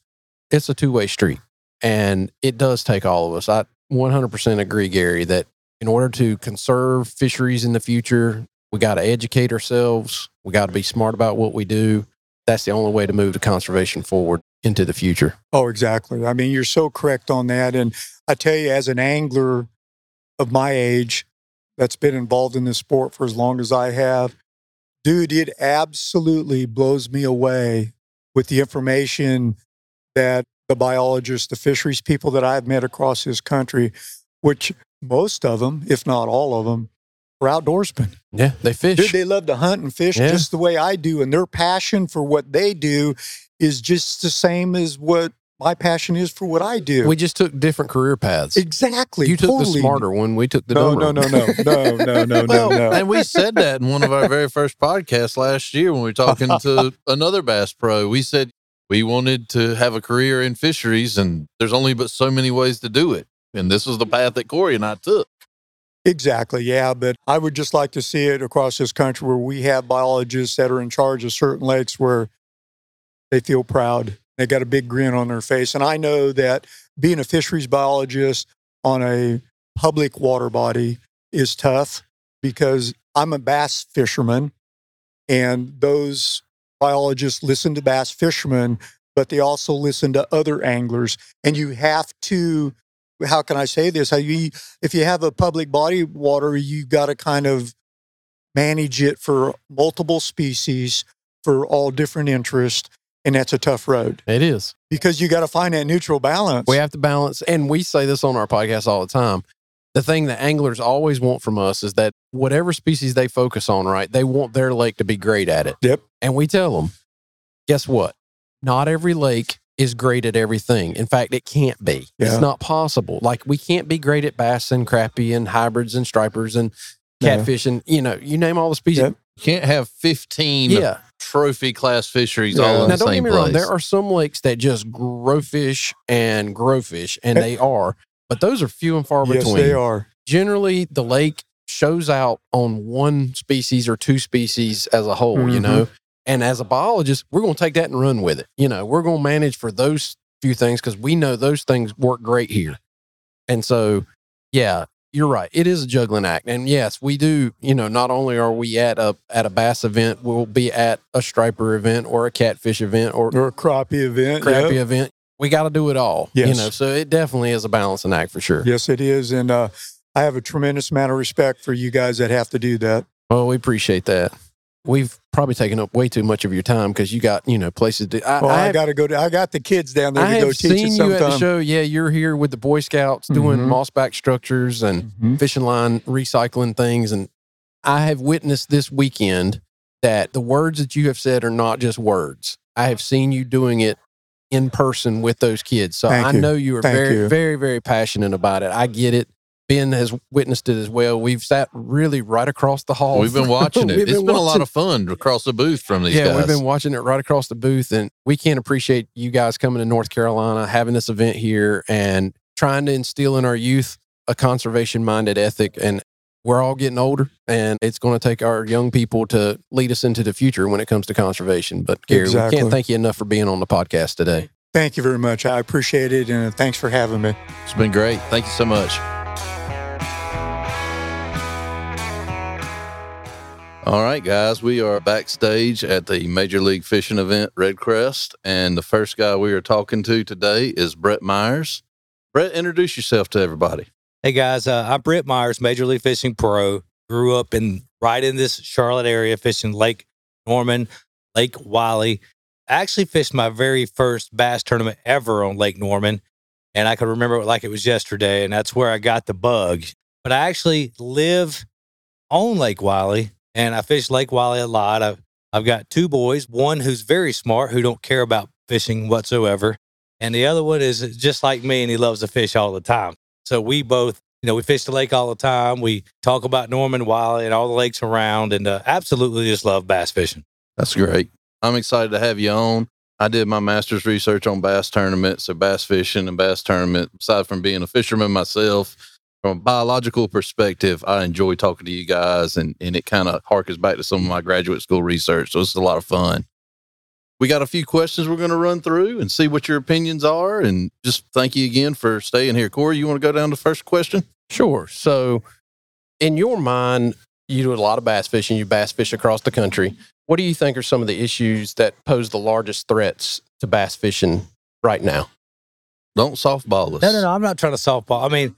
[0.51, 1.39] It's a two way street,
[1.81, 3.49] and it does take all of us.
[3.49, 5.47] I 100% agree, Gary, that
[5.81, 10.29] in order to conserve fisheries in the future, we got to educate ourselves.
[10.43, 12.05] We got to be smart about what we do.
[12.45, 15.35] That's the only way to move the conservation forward into the future.
[15.53, 16.25] Oh, exactly.
[16.25, 17.75] I mean, you're so correct on that.
[17.75, 17.95] And
[18.27, 19.67] I tell you, as an angler
[20.37, 21.25] of my age
[21.77, 24.35] that's been involved in this sport for as long as I have,
[25.03, 27.93] dude, it absolutely blows me away
[28.35, 29.55] with the information
[30.19, 33.91] that the biologists, the fisheries people that I've met across this country,
[34.41, 36.89] which most of them, if not all of them,
[37.41, 38.17] are outdoorsmen.
[38.33, 38.97] Yeah, they fish.
[38.97, 40.29] Dude, they love to hunt and fish Yeah.
[40.29, 41.21] just the way I do.
[41.21, 43.15] And their passion for what they do
[43.59, 47.05] is just the same as what my passion is for what I do.
[47.07, 48.55] we just took different career paths.
[48.55, 49.27] exactly.
[49.27, 49.73] you took totally.
[49.73, 50.35] the smarter one.
[50.37, 52.91] We took the No, dumber no, no, no, no, no, no, no, no.
[52.91, 56.09] and we said that in one of our very first podcasts last year when we
[56.09, 58.07] were talking to another bass pro.
[58.07, 58.51] We said
[58.89, 62.79] we wanted to have a career in fisheries, and there's only but so many ways
[62.79, 63.27] to do it.
[63.53, 65.27] And this was the path that Corey and I took.
[66.05, 66.63] Exactly.
[66.63, 66.93] Yeah.
[66.93, 70.55] But I would just like to see it across this country where we have biologists
[70.55, 72.29] that are in charge of certain lakes where
[73.31, 74.17] they feel proud.
[74.37, 75.75] They got a big grin on their face.
[75.75, 76.65] And I know that
[76.99, 78.47] being a fisheries biologist
[78.83, 79.41] on a
[79.75, 80.97] public water body
[81.31, 82.03] is tough
[82.41, 84.51] because I'm a bass fisherman
[85.27, 86.41] and those
[86.79, 88.79] biologists listen to bass fishermen,
[89.15, 91.17] but they also listen to other anglers.
[91.43, 92.73] And you have to,
[93.25, 94.09] how can I say this?
[94.09, 94.49] How you,
[94.81, 97.75] if you have a public body of water, you got to kind of
[98.55, 101.05] manage it for multiple species
[101.43, 102.89] for all different interests.
[103.25, 104.75] And that's a tough road It is.
[104.89, 106.65] because you got to find that neutral balance.
[106.67, 109.43] We have to balance, and we say this on our podcast all the time.
[109.93, 113.85] The thing that anglers always want from us is that whatever species they focus on,
[113.87, 115.75] right, they want their lake to be great at it.
[115.81, 116.01] Yep.
[116.21, 116.91] And we tell them,
[117.67, 118.15] guess what?
[118.61, 120.95] Not every lake is great at everything.
[120.95, 122.07] In fact, it can't be.
[122.17, 122.27] Yeah.
[122.27, 123.19] It's not possible.
[123.21, 126.73] Like we can't be great at bass and crappie and hybrids and stripers and
[127.21, 127.29] No.
[127.37, 128.99] catfish and you know, you name all the species.
[129.03, 129.15] Yep.
[129.37, 130.97] You can't have 15 Yeah.
[131.19, 132.65] trophy class fisheries Yeah.
[132.65, 133.49] all in Now, the don't same get me wrong.
[133.51, 133.53] place.
[133.53, 137.95] There are some lakes that just grow fish and grow fish, and they are,
[138.29, 139.55] but those are few and far yes, between.
[139.57, 140.07] they are.
[140.25, 145.59] Generally, the lake shows out on one species or two species as a whole, you
[145.59, 145.61] Mhm.
[145.61, 145.87] know.
[146.29, 148.45] And as a biologist, we're going to take that and run with it.
[148.55, 151.97] You know, we're going to manage for those few things because we know those things
[151.97, 152.77] work great here.
[153.47, 154.05] And so,
[154.51, 155.49] yeah, you're right.
[155.51, 156.47] It is a juggling act.
[156.47, 159.83] And yes, we do, you know, not only are we at a at a bass
[159.83, 164.05] event, we'll be at a striper event or a catfish event or Or a crappie
[164.05, 164.43] event.
[164.43, 164.83] crappy yep.
[164.83, 165.11] event.
[165.39, 166.29] We got to do it all.
[166.33, 166.49] Yes.
[166.49, 168.61] You know, so it definitely is a balancing act for sure.
[168.67, 169.31] Yes, it is.
[169.31, 169.69] And uh,
[170.13, 173.05] I have a tremendous amount of respect for you guys that have to do that.
[173.31, 174.31] Well, we appreciate that.
[174.85, 177.71] We've probably taken up way too much of your time because you got you know
[177.71, 178.21] places to.
[178.27, 179.07] I, Well, I I, got to go.
[179.07, 181.37] To, I got the kids down there I to go teach seen you at the
[181.37, 181.57] show.
[181.59, 183.67] Yeah, you're here with the Boy Scouts doing Mhm.
[183.69, 185.39] mossback structures and Mhm.
[185.39, 187.11] fishing line recycling things.
[187.11, 187.29] And
[187.83, 189.61] I have witnessed this weekend
[190.01, 192.57] that the words that you have said are not just words.
[192.75, 193.97] I have seen you doing it
[194.49, 195.97] in person with those kids.
[195.97, 196.41] So Thank I you.
[196.41, 197.27] know you are Thank very, you.
[197.27, 198.71] very, very passionate about it.
[198.71, 199.27] I get it.
[199.69, 201.21] Ben has witnessed it as well.
[201.21, 203.19] We've sat really right across the hall.
[203.19, 203.95] We've been watching it.
[203.97, 206.25] We've It's been been a lot of fun across the booth from these guys.
[206.25, 206.37] yeah, guys.
[206.47, 209.79] we've been watching it right across the booth, and we can't appreciate you guys coming
[209.79, 214.33] to North Carolina, having this event here, and trying to instill in our youth a
[214.35, 215.77] conservation minded ethic.
[215.81, 216.01] And
[216.43, 220.03] we're all getting older, and it's going to take our young people to lead us
[220.03, 221.83] into the future when it comes to conservation.
[221.83, 224.49] But Gary, we can't thank you enough for being on the podcast today.
[224.73, 225.45] Thank you very much.
[225.45, 227.33] I appreciate it, and thanks for having me.
[227.65, 228.19] It's been great.
[228.29, 229.18] Thank you so much.
[233.89, 238.35] All right, guys, we are backstage at the Major League Fishing event, REDCREST.
[238.43, 241.81] And the first guy we are talking to today is Britt Myers.
[242.31, 243.87] Britt, introduce yourself to everybody.
[244.21, 246.83] Hey guys, uh, I'm Britt Myers, Major League Fishing Pro.
[247.09, 250.05] Grew up in right in this Charlotte area, fishing Lake
[250.45, 250.87] Norman,
[251.33, 252.21] Lake Wylie.
[252.67, 256.21] I actually fished my very first bass tournament ever on Lake Norman,
[256.75, 258.43] and I can remember it like it was yesterday.
[258.43, 259.81] And that's where I got the bug.
[260.23, 261.65] But I actually live
[262.29, 265.01] on Lake Wylie, and I fish Lake Wylie a lot.
[265.01, 269.77] I've I've got two boys, one who's very smart, who don't care about fishing whatsoever,
[270.19, 272.81] and the other one is just like me, and he loves to fish all the
[272.81, 273.15] time.
[273.45, 275.81] So we both, you know, we fish the lake all the time.
[275.81, 279.87] We talk about Norman Wylie and all the lakes around, and uh, absolutely just love
[279.87, 280.43] bass fishing.
[280.77, 281.31] That's great.
[281.61, 282.87] I'm excited to have you on.
[283.19, 287.11] I did my master's research on bass tournaments, so bass fishing and bass tournament.
[287.19, 292.05] Aside from being a fisherman myself, from a biological perspective, I enjoy talking to you
[292.05, 295.51] guys, and, and it kind of harkens back to some of my graduate school research.
[295.51, 296.45] So it's a lot of fun.
[297.39, 300.25] We got a few questions we're going to run through and see what your opinions
[300.25, 300.59] are.
[300.59, 302.69] And just thank you again for staying here.
[302.69, 304.25] Corey, you want to go down to the first question?
[304.49, 304.87] Sure.
[304.87, 305.43] So,
[306.19, 307.15] in your mind,
[307.47, 308.57] you do a lot of bass fishing.
[308.57, 309.95] You bass fish across the country.
[310.25, 313.67] What do you think are some of the issues that pose the largest threats to
[313.67, 314.47] bass fishing
[314.83, 315.29] right now?
[316.15, 317.01] Don't softball us.
[317.01, 317.31] No, no, no.
[317.31, 318.25] I'm not trying to softball.
[318.25, 318.55] I mean,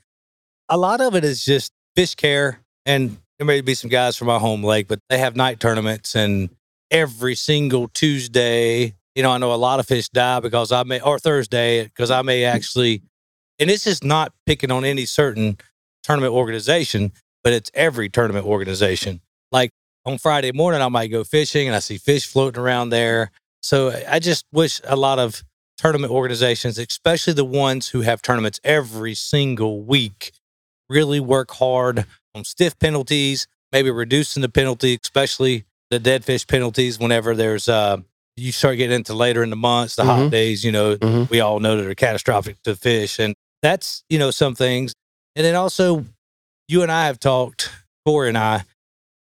[0.71, 4.27] a lot of it is just fish care, and there may be some guys from
[4.27, 6.49] my home lake, but they have night tournaments, and
[6.89, 11.01] every single Tuesday, you know, I know a lot of fish die because I may,
[11.01, 12.55] or Thursday, because I may mm-hmm.
[12.55, 13.03] actually,
[13.59, 15.57] and this is not picking on any certain
[16.03, 17.11] tournament organization,
[17.43, 19.19] but it's every tournament organization.
[19.51, 19.71] Like
[20.05, 23.31] on Friday morning, I might go fishing and I see fish floating around there.
[23.61, 25.43] So I just wish a lot of
[25.77, 30.31] tournament organizations, especially the ones who have tournaments every single week,
[30.91, 36.99] really work hard on stiff penalties, maybe reducing the penalty, especially the dead fish penalties
[36.99, 37.97] whenever there's uh
[38.37, 40.31] you start getting into later in the months, the hot Mhm.
[40.31, 41.29] days, you know, Mhm.
[41.29, 43.19] we all know that are catastrophic to fish.
[43.19, 44.93] And that's, you know, some things.
[45.35, 46.05] And then also
[46.69, 47.69] you and I have talked,
[48.05, 48.63] Corey and I,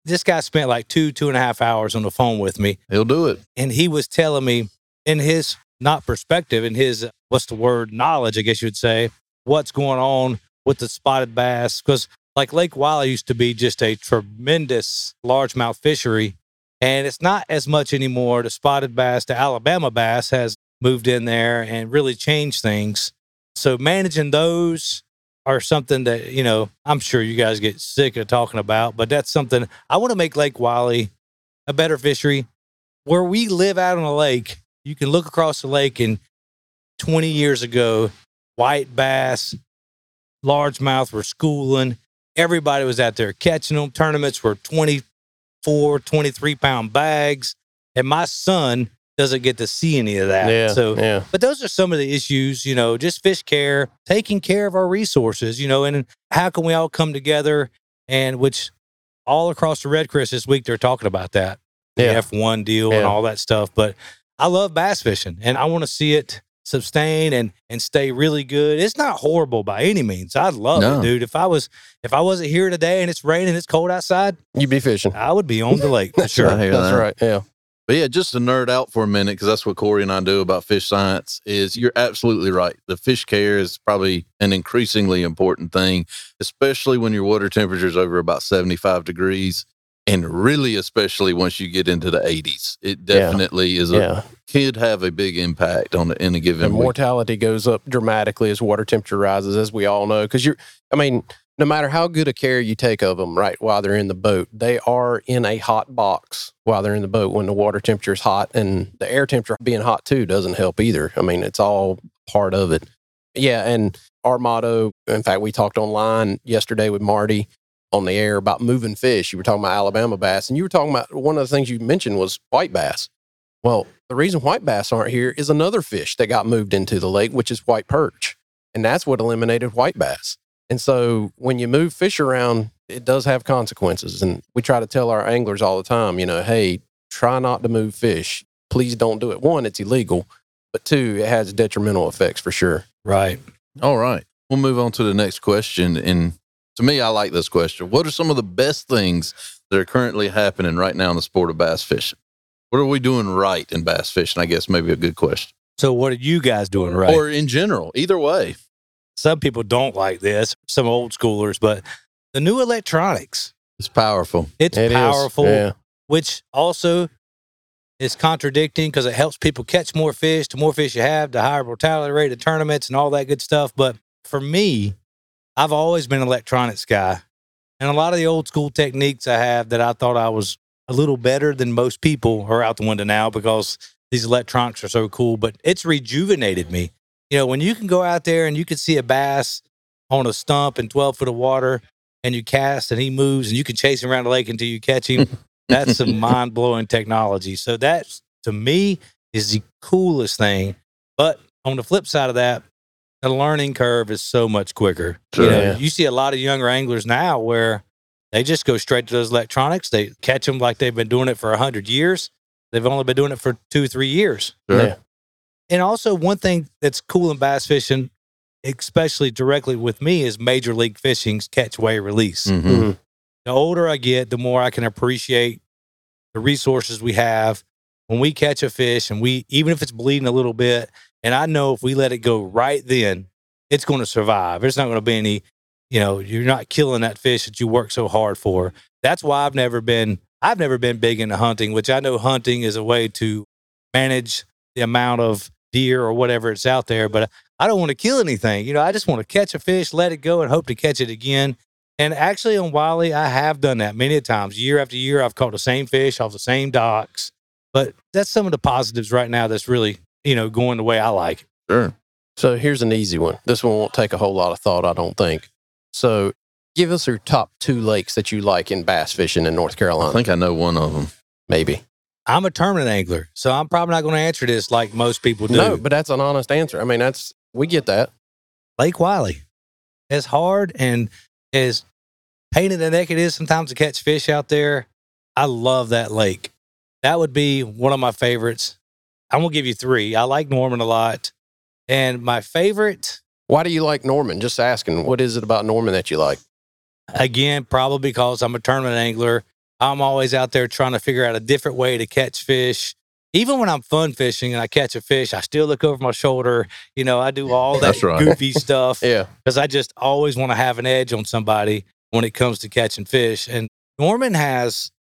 [0.06, 2.78] this guy spent like two, two and a half hours on the phone with me
[2.92, 3.40] He'll do it.
[3.56, 4.70] and he was telling me
[5.06, 9.10] in his not perspective in his what's the word knowledge i guess you would say
[9.46, 13.82] what's going on with the spotted bass because like lake wylie used to be just
[13.82, 16.36] a tremendous largemouth fishery
[16.82, 18.42] and it's not as much anymore.
[18.44, 23.12] The spotted bass the alabama bass has moved in there and really changed things.
[23.56, 25.04] So managing those
[25.46, 29.10] are something that you know i'm sure you guys get sick of talking about but
[29.10, 31.10] that's something i want to make lake wylie
[31.70, 32.46] a better fishery.
[33.06, 36.20] Where we live out on a lake, you can look across the lake and
[36.98, 38.12] 20 years ago,
[38.56, 39.56] white bass,
[40.44, 41.98] largemouth were schooling.
[42.36, 43.92] Everybody was out there catching them.
[43.92, 47.56] Tournaments were 24, 23 pound bags.
[47.96, 50.50] And my son doesn't get to see any of that.
[50.50, 50.68] Yeah.
[50.70, 51.24] So, yeah.
[51.32, 54.76] but those are some of the issues, you know, just fish care, taking care of
[54.76, 57.70] our resources, you know, and how can we all come together
[58.08, 58.72] and which
[59.26, 61.60] all across the REDCREST this week, they're talking about that
[61.98, 62.14] Yeah.
[62.14, 63.70] the F1 deal and all that stuff.
[63.76, 63.96] But
[64.38, 68.44] I love bass fishing and I want to see it sustain and and stay really
[68.44, 68.80] good.
[68.80, 70.36] It's not horrible by any means.
[70.36, 71.00] I'd love No.
[71.00, 71.24] it, dude.
[71.24, 71.70] If I was
[72.04, 75.14] if I wasn't here today and it's raining, it's cold outside, You'd be fishing.
[75.16, 76.50] I would be on the lake for I sure.
[76.50, 76.98] That's that.
[76.98, 77.14] right.
[77.22, 77.42] Yeah.
[77.88, 80.20] But yeah, just to nerd out for a minute, because that's what Corey and I
[80.20, 82.76] do about fish science, is you're absolutely right.
[82.86, 86.06] The fish care is probably an increasingly important thing,
[86.40, 89.66] especially when your water temperature is over about 75 degrees.
[90.14, 93.20] And really, especially once you get into the 80s, it Yeah.
[93.32, 94.22] definitely is a Yeah.
[94.52, 96.84] could have a big impact on the, in a given And week.
[96.84, 100.24] mortality goes up dramatically as water temperature rises, as we all know.
[100.24, 100.58] Because you're,
[100.92, 101.24] I mean,
[101.60, 104.16] no matter how good a care you take of them, right, while they're in the
[104.16, 107.80] boat, they are in a hot box while they're in the boat when the water
[107.80, 111.12] temperature is hot and the air temperature being hot too doesn't help either.
[111.16, 112.84] I mean, it's all part of it.
[113.36, 113.68] Yeah.
[113.70, 117.48] And our motto, in fact, we talked online yesterday with Marty
[117.92, 119.32] on the air about moving fish.
[119.32, 121.70] You were talking about Alabama bass and you were talking about one of the things
[121.70, 123.10] you mentioned was white bass.
[123.64, 127.10] Well, the reason white bass aren't here is another fish that got moved into the
[127.10, 128.38] lake, which is white perch.
[128.74, 130.38] And that's what eliminated white bass.
[130.70, 134.22] And so when you move fish around, it does have consequences.
[134.22, 137.64] And we try to tell our anglers all the time, you know, hey, try not
[137.64, 138.46] to move fish.
[138.70, 139.42] Please don't do it.
[139.42, 140.28] One, it's illegal,
[140.72, 142.86] but two, it has detrimental effects for sure.
[143.04, 143.40] Right.
[143.82, 144.24] All right.
[144.50, 145.98] We'll move on to the next question.
[145.98, 146.34] And
[146.80, 147.90] to me, I like this question.
[147.90, 149.34] What are some of the best things
[149.70, 152.18] that are currently happening right now in the sport of bass fishing?
[152.70, 154.42] What are we doing right in bass fishing?
[154.42, 155.52] I guess maybe a good question.
[155.78, 157.14] So what are you guys doing right?
[157.14, 158.56] Or in general, either way.
[159.18, 161.84] Some people don't like this, some old schoolers, but
[162.34, 164.50] the new electronics, It's powerful.
[164.58, 164.98] it's It is.
[164.98, 165.72] powerful, Yeah.
[166.08, 167.10] which also
[168.00, 170.48] is contradicting because it helps people catch more fish.
[170.48, 173.42] The more fish you have, the higher mortality rate of tournaments and all that good
[173.42, 173.74] stuff.
[173.76, 174.94] But for me,
[175.60, 177.20] I've always been an electronics guy.
[177.82, 180.58] And a lot of the old school techniques I have that I thought I was
[180.88, 183.78] a little better than most people are out the window now because
[184.10, 185.36] these electronics are so cool.
[185.36, 186.92] But it's rejuvenated me.
[187.30, 189.62] You know, when you can go out there and you can see a bass
[190.10, 191.82] on a stump in 12 foot of water
[192.24, 194.68] and you cast and he moves and you can chase him around the lake until
[194.70, 195.28] you catch him.
[195.68, 197.58] That's some mind blowing technology.
[197.58, 198.08] So that
[198.44, 199.00] to me
[199.34, 200.78] is the coolest thing.
[201.18, 202.64] But on the flip side of that,
[203.22, 205.20] the learning curve is so much quicker.
[205.36, 205.78] You, know, Yeah.
[205.78, 207.84] you see a lot of younger anglers now where
[208.32, 209.90] they just go straight to those electronics.
[209.90, 212.30] They catch them like they've been doing it for hundred years.
[212.72, 214.56] They've only been doing it for two, three years.
[214.70, 214.82] Sure.
[214.84, 214.96] Yeah.
[215.70, 218.10] And also, one thing that's cool in bass fishing,
[218.64, 222.62] especially directly with me, is major league fishing's catch, weigh, release Mhm.
[222.64, 223.00] Mhm.
[223.46, 225.62] the older I get, the more I can appreciate
[226.34, 227.64] the resources we have.
[228.08, 230.90] When we catch a fish and we, even if it's bleeding a little bit,
[231.24, 233.28] and I know if we let it go right then,
[233.70, 234.62] it's going to survive.
[234.62, 235.44] There's not going to be any,
[235.90, 238.74] you know, you're not killing that fish that you work so hard for.
[239.04, 242.62] That's why I've never been, I've never been big into hunting, which I know hunting
[242.62, 243.46] is a way to
[243.94, 244.46] manage
[244.76, 248.20] the amount of deer or whatever it's out there, but I don't want to kill
[248.20, 248.66] anything.
[248.66, 250.76] You know, I just want to catch a fish, let it go, and hope to
[250.76, 251.58] catch it again.
[251.98, 254.60] And actually, on Wylie, I have done that many times.
[254.60, 257.32] Year after year, I've caught the same fish off the same docks.
[257.74, 261.00] But that's some of the positives right now that's really, you know, going the way
[261.00, 261.46] I like.
[261.70, 261.94] Sure.
[262.38, 263.38] So here's an easy one.
[263.46, 265.50] This one won't take a whole lot of thought, I don't think.
[265.92, 266.34] So
[266.76, 270.10] give us your top two lakes that you like in bass fishing in North Carolina.
[270.10, 271.08] I think I know one of them.
[271.50, 271.82] Maybe.
[272.26, 275.48] I'm a tournament angler, so I'm probably not going to answer this like most people
[275.48, 275.56] do.
[275.56, 276.80] No, but that's an honest answer.
[276.80, 278.12] I mean, that's we get that.
[278.78, 279.42] Lake Wylie,
[280.10, 281.10] as hard and
[281.52, 281.84] as
[282.54, 284.88] pain in the neck it is sometimes to catch fish out there,
[285.36, 286.52] I love that lake.
[287.04, 288.78] That would be one of my favorites.
[289.32, 290.16] I'm going to give you three.
[290.16, 291.32] I like Norman a lot.
[291.88, 294.40] And my favorite, Why do you like Norman?
[294.42, 295.06] Just asking.
[295.06, 296.40] What is it about Norman that you like?
[297.14, 299.44] Again, probably because I'm a tournament angler.
[299.80, 302.96] I'm always out there trying to figure out a different way to catch fish.
[303.34, 306.12] Even when I'm fun fishing and I catch a fish, I still look over my
[306.12, 306.68] shoulder.
[306.96, 308.20] You know, I do all that right.
[308.20, 309.28] goofy stuff Yeah.
[309.44, 312.70] because I just always want to have an edge on somebody when it comes to
[312.70, 313.48] catching fish.
[313.48, 313.68] And
[314.00, 314.92] Norman has,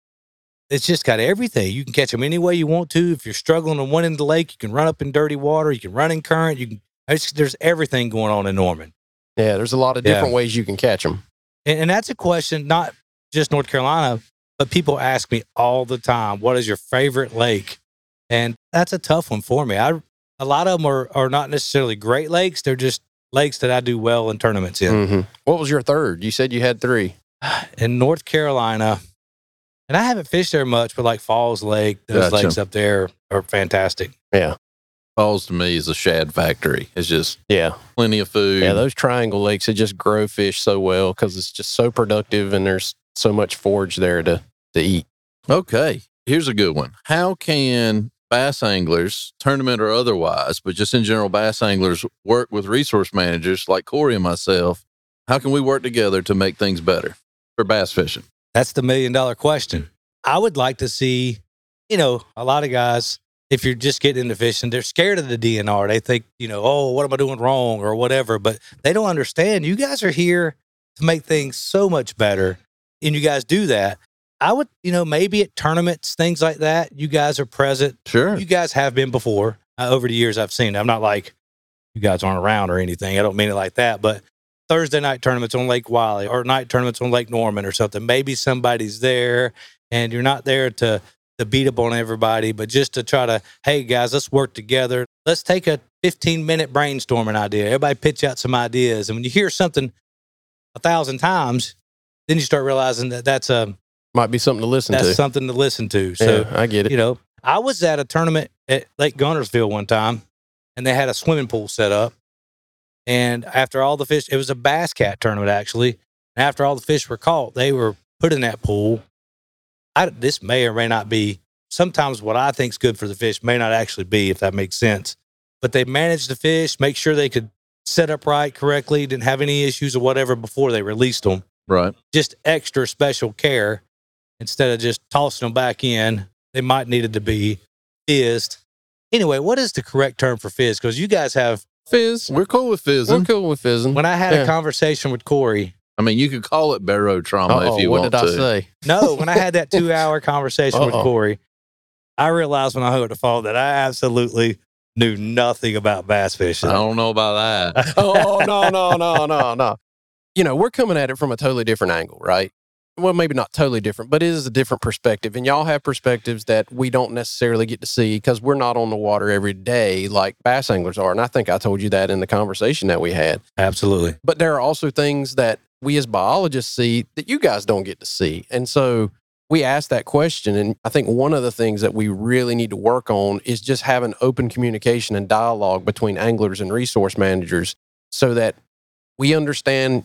[0.69, 1.71] it's just got everything.
[1.71, 3.11] You can catch them any way you want to.
[3.11, 5.35] If you're struggling on one end of the lake, you can run up in dirty
[5.35, 5.71] water.
[5.71, 6.59] You can run in current.
[6.59, 6.81] You can.
[7.07, 8.93] There's, there's everything going on in Norman.
[9.35, 9.57] Yeah.
[9.57, 10.13] There's a lot of Yeah.
[10.15, 11.23] different ways you can catch them.
[11.65, 12.93] And, and that's a question, not
[13.33, 14.21] just North Carolina,
[14.59, 17.79] but people ask me all the time, what is your favorite lake?
[18.29, 19.75] And that's a tough one for me.
[19.77, 20.01] I,
[20.37, 22.61] a lot of them are, are not necessarily great lakes.
[22.61, 23.01] They're just
[23.33, 25.07] lakes that I do well in tournaments in.
[25.07, 25.27] Mhm.
[25.45, 26.23] What was your third?
[26.23, 27.15] You said you had three.
[27.77, 28.99] In North Carolina,
[29.89, 32.43] and I haven't fished there much, but like Falls Lake, those Gotcha.
[32.45, 34.11] lakes up there are fantastic.
[34.33, 34.55] Yeah.
[35.17, 36.87] Falls to me is a shad factory.
[36.95, 37.73] It's just Yeah.
[37.97, 38.63] plenty of food.
[38.63, 38.71] Yeah.
[38.73, 42.65] Those triangle lakes, they just grow fish so well because it's just so productive and
[42.65, 44.41] there's so much forage there to,
[44.75, 45.05] to eat.
[45.49, 46.93] Okay, here's a good one.
[47.05, 52.67] How can bass anglers, tournament or otherwise, but just in general, bass anglers work with
[52.67, 54.85] resource managers like Corey and myself?
[55.27, 57.17] How can we work together to make things better
[57.55, 58.23] for bass fishing?
[58.53, 59.89] That's the million dollar question.
[60.23, 61.39] I would like to see,
[61.87, 63.19] you know, a lot of guys,
[63.49, 65.87] if you're just getting into fishing, they're scared of the DNR.
[65.87, 69.07] They think, you know, oh, what am I doing wrong or whatever, but they don't
[69.07, 69.65] understand.
[69.65, 70.55] You guys are here
[70.97, 72.59] to make things so much better.
[73.01, 73.97] And you guys do that.
[74.41, 77.97] I would, you know, maybe at tournaments, things like that, you guys are present.
[78.05, 78.37] Sure.
[78.37, 79.57] You guys have been before.
[79.77, 80.75] Uh, over the years, I've seen.
[80.75, 81.33] I'm not like
[81.95, 83.17] you guys aren't around or anything.
[83.17, 84.21] I don't mean it like that, but
[84.69, 88.05] Thursday night tournaments on Lake Wylie or night tournaments on Lake Norman or something.
[88.05, 89.53] Maybe somebody's there
[89.91, 91.01] and you're not there to
[91.39, 95.05] to beat up on everybody, but just to try to, hey guys, let's work together.
[95.25, 97.65] Let's take a 15 minute brainstorming idea.
[97.67, 99.09] Everybody pitch out some ideas.
[99.09, 99.93] And when you hear something
[100.75, 101.75] a thousand times,
[102.27, 103.73] then you start realizing that that's a
[104.13, 105.13] Might be something to listen that's to.
[105.15, 106.13] something to listen to.
[106.15, 106.91] So yeah, I get it.
[106.91, 110.23] you know, I was at a tournament at Lake Guntersville one time,
[110.75, 112.13] and they had a swimming pool set up.
[113.09, 115.97] And after all the fish, it was a bass cat tournament actually.
[116.35, 119.01] And after all the fish were caught, they were put in that pool.
[119.95, 121.39] I, this may or may not be.
[121.71, 124.53] Sometimes what I think is good for the fish may not actually be, if that
[124.53, 125.15] makes sense.
[125.59, 127.49] But they managed the fish, make sure they could
[127.87, 131.95] set up right correctly, didn't have any issues or whatever before they released them Right.
[132.13, 133.81] just extra special care
[134.39, 136.27] instead of just tossing them back in.
[136.53, 137.57] They might needed to be
[138.07, 138.57] fizzed.
[139.11, 140.77] Anyway, what is the correct term for fizz?
[140.79, 141.65] Because you guys have.
[141.89, 142.29] Fizz.
[142.31, 143.93] We're cool with We're cool with fizzing.
[143.93, 144.43] When I had Yeah.
[144.43, 148.01] a conversation with Corey, I mean, you could call it barotrauma Uh-oh, if you what
[148.01, 148.23] want did to.
[148.25, 148.67] I say?
[148.85, 151.03] no, when I had that two-hour conversation with Uh-oh.
[151.03, 151.39] Corey,
[152.17, 154.57] I realized when I hung up the phone that I absolutely
[154.95, 156.69] knew nothing about bass fishing.
[156.69, 157.93] I don't know about that.
[157.97, 159.75] oh no no no no no
[160.35, 162.51] you know we're coming at it from a totally different angle right
[163.01, 166.45] well maybe not totally different but it is a different perspective and y'all have perspectives
[166.45, 170.07] that we don't necessarily get to see because we're not on the water every day
[170.07, 173.01] like bass anglers are and i think i told you that in the conversation that
[173.01, 174.15] we had Absolutely.
[174.23, 177.99] but there are also things that we as biologists see that you guys don't get
[177.99, 179.11] to see and so
[179.49, 182.69] we asked that question and i think one of the things that we really need
[182.69, 187.75] to work on is just having open communication and dialogue between anglers and resource managers
[188.11, 188.55] so that
[189.17, 190.03] we understand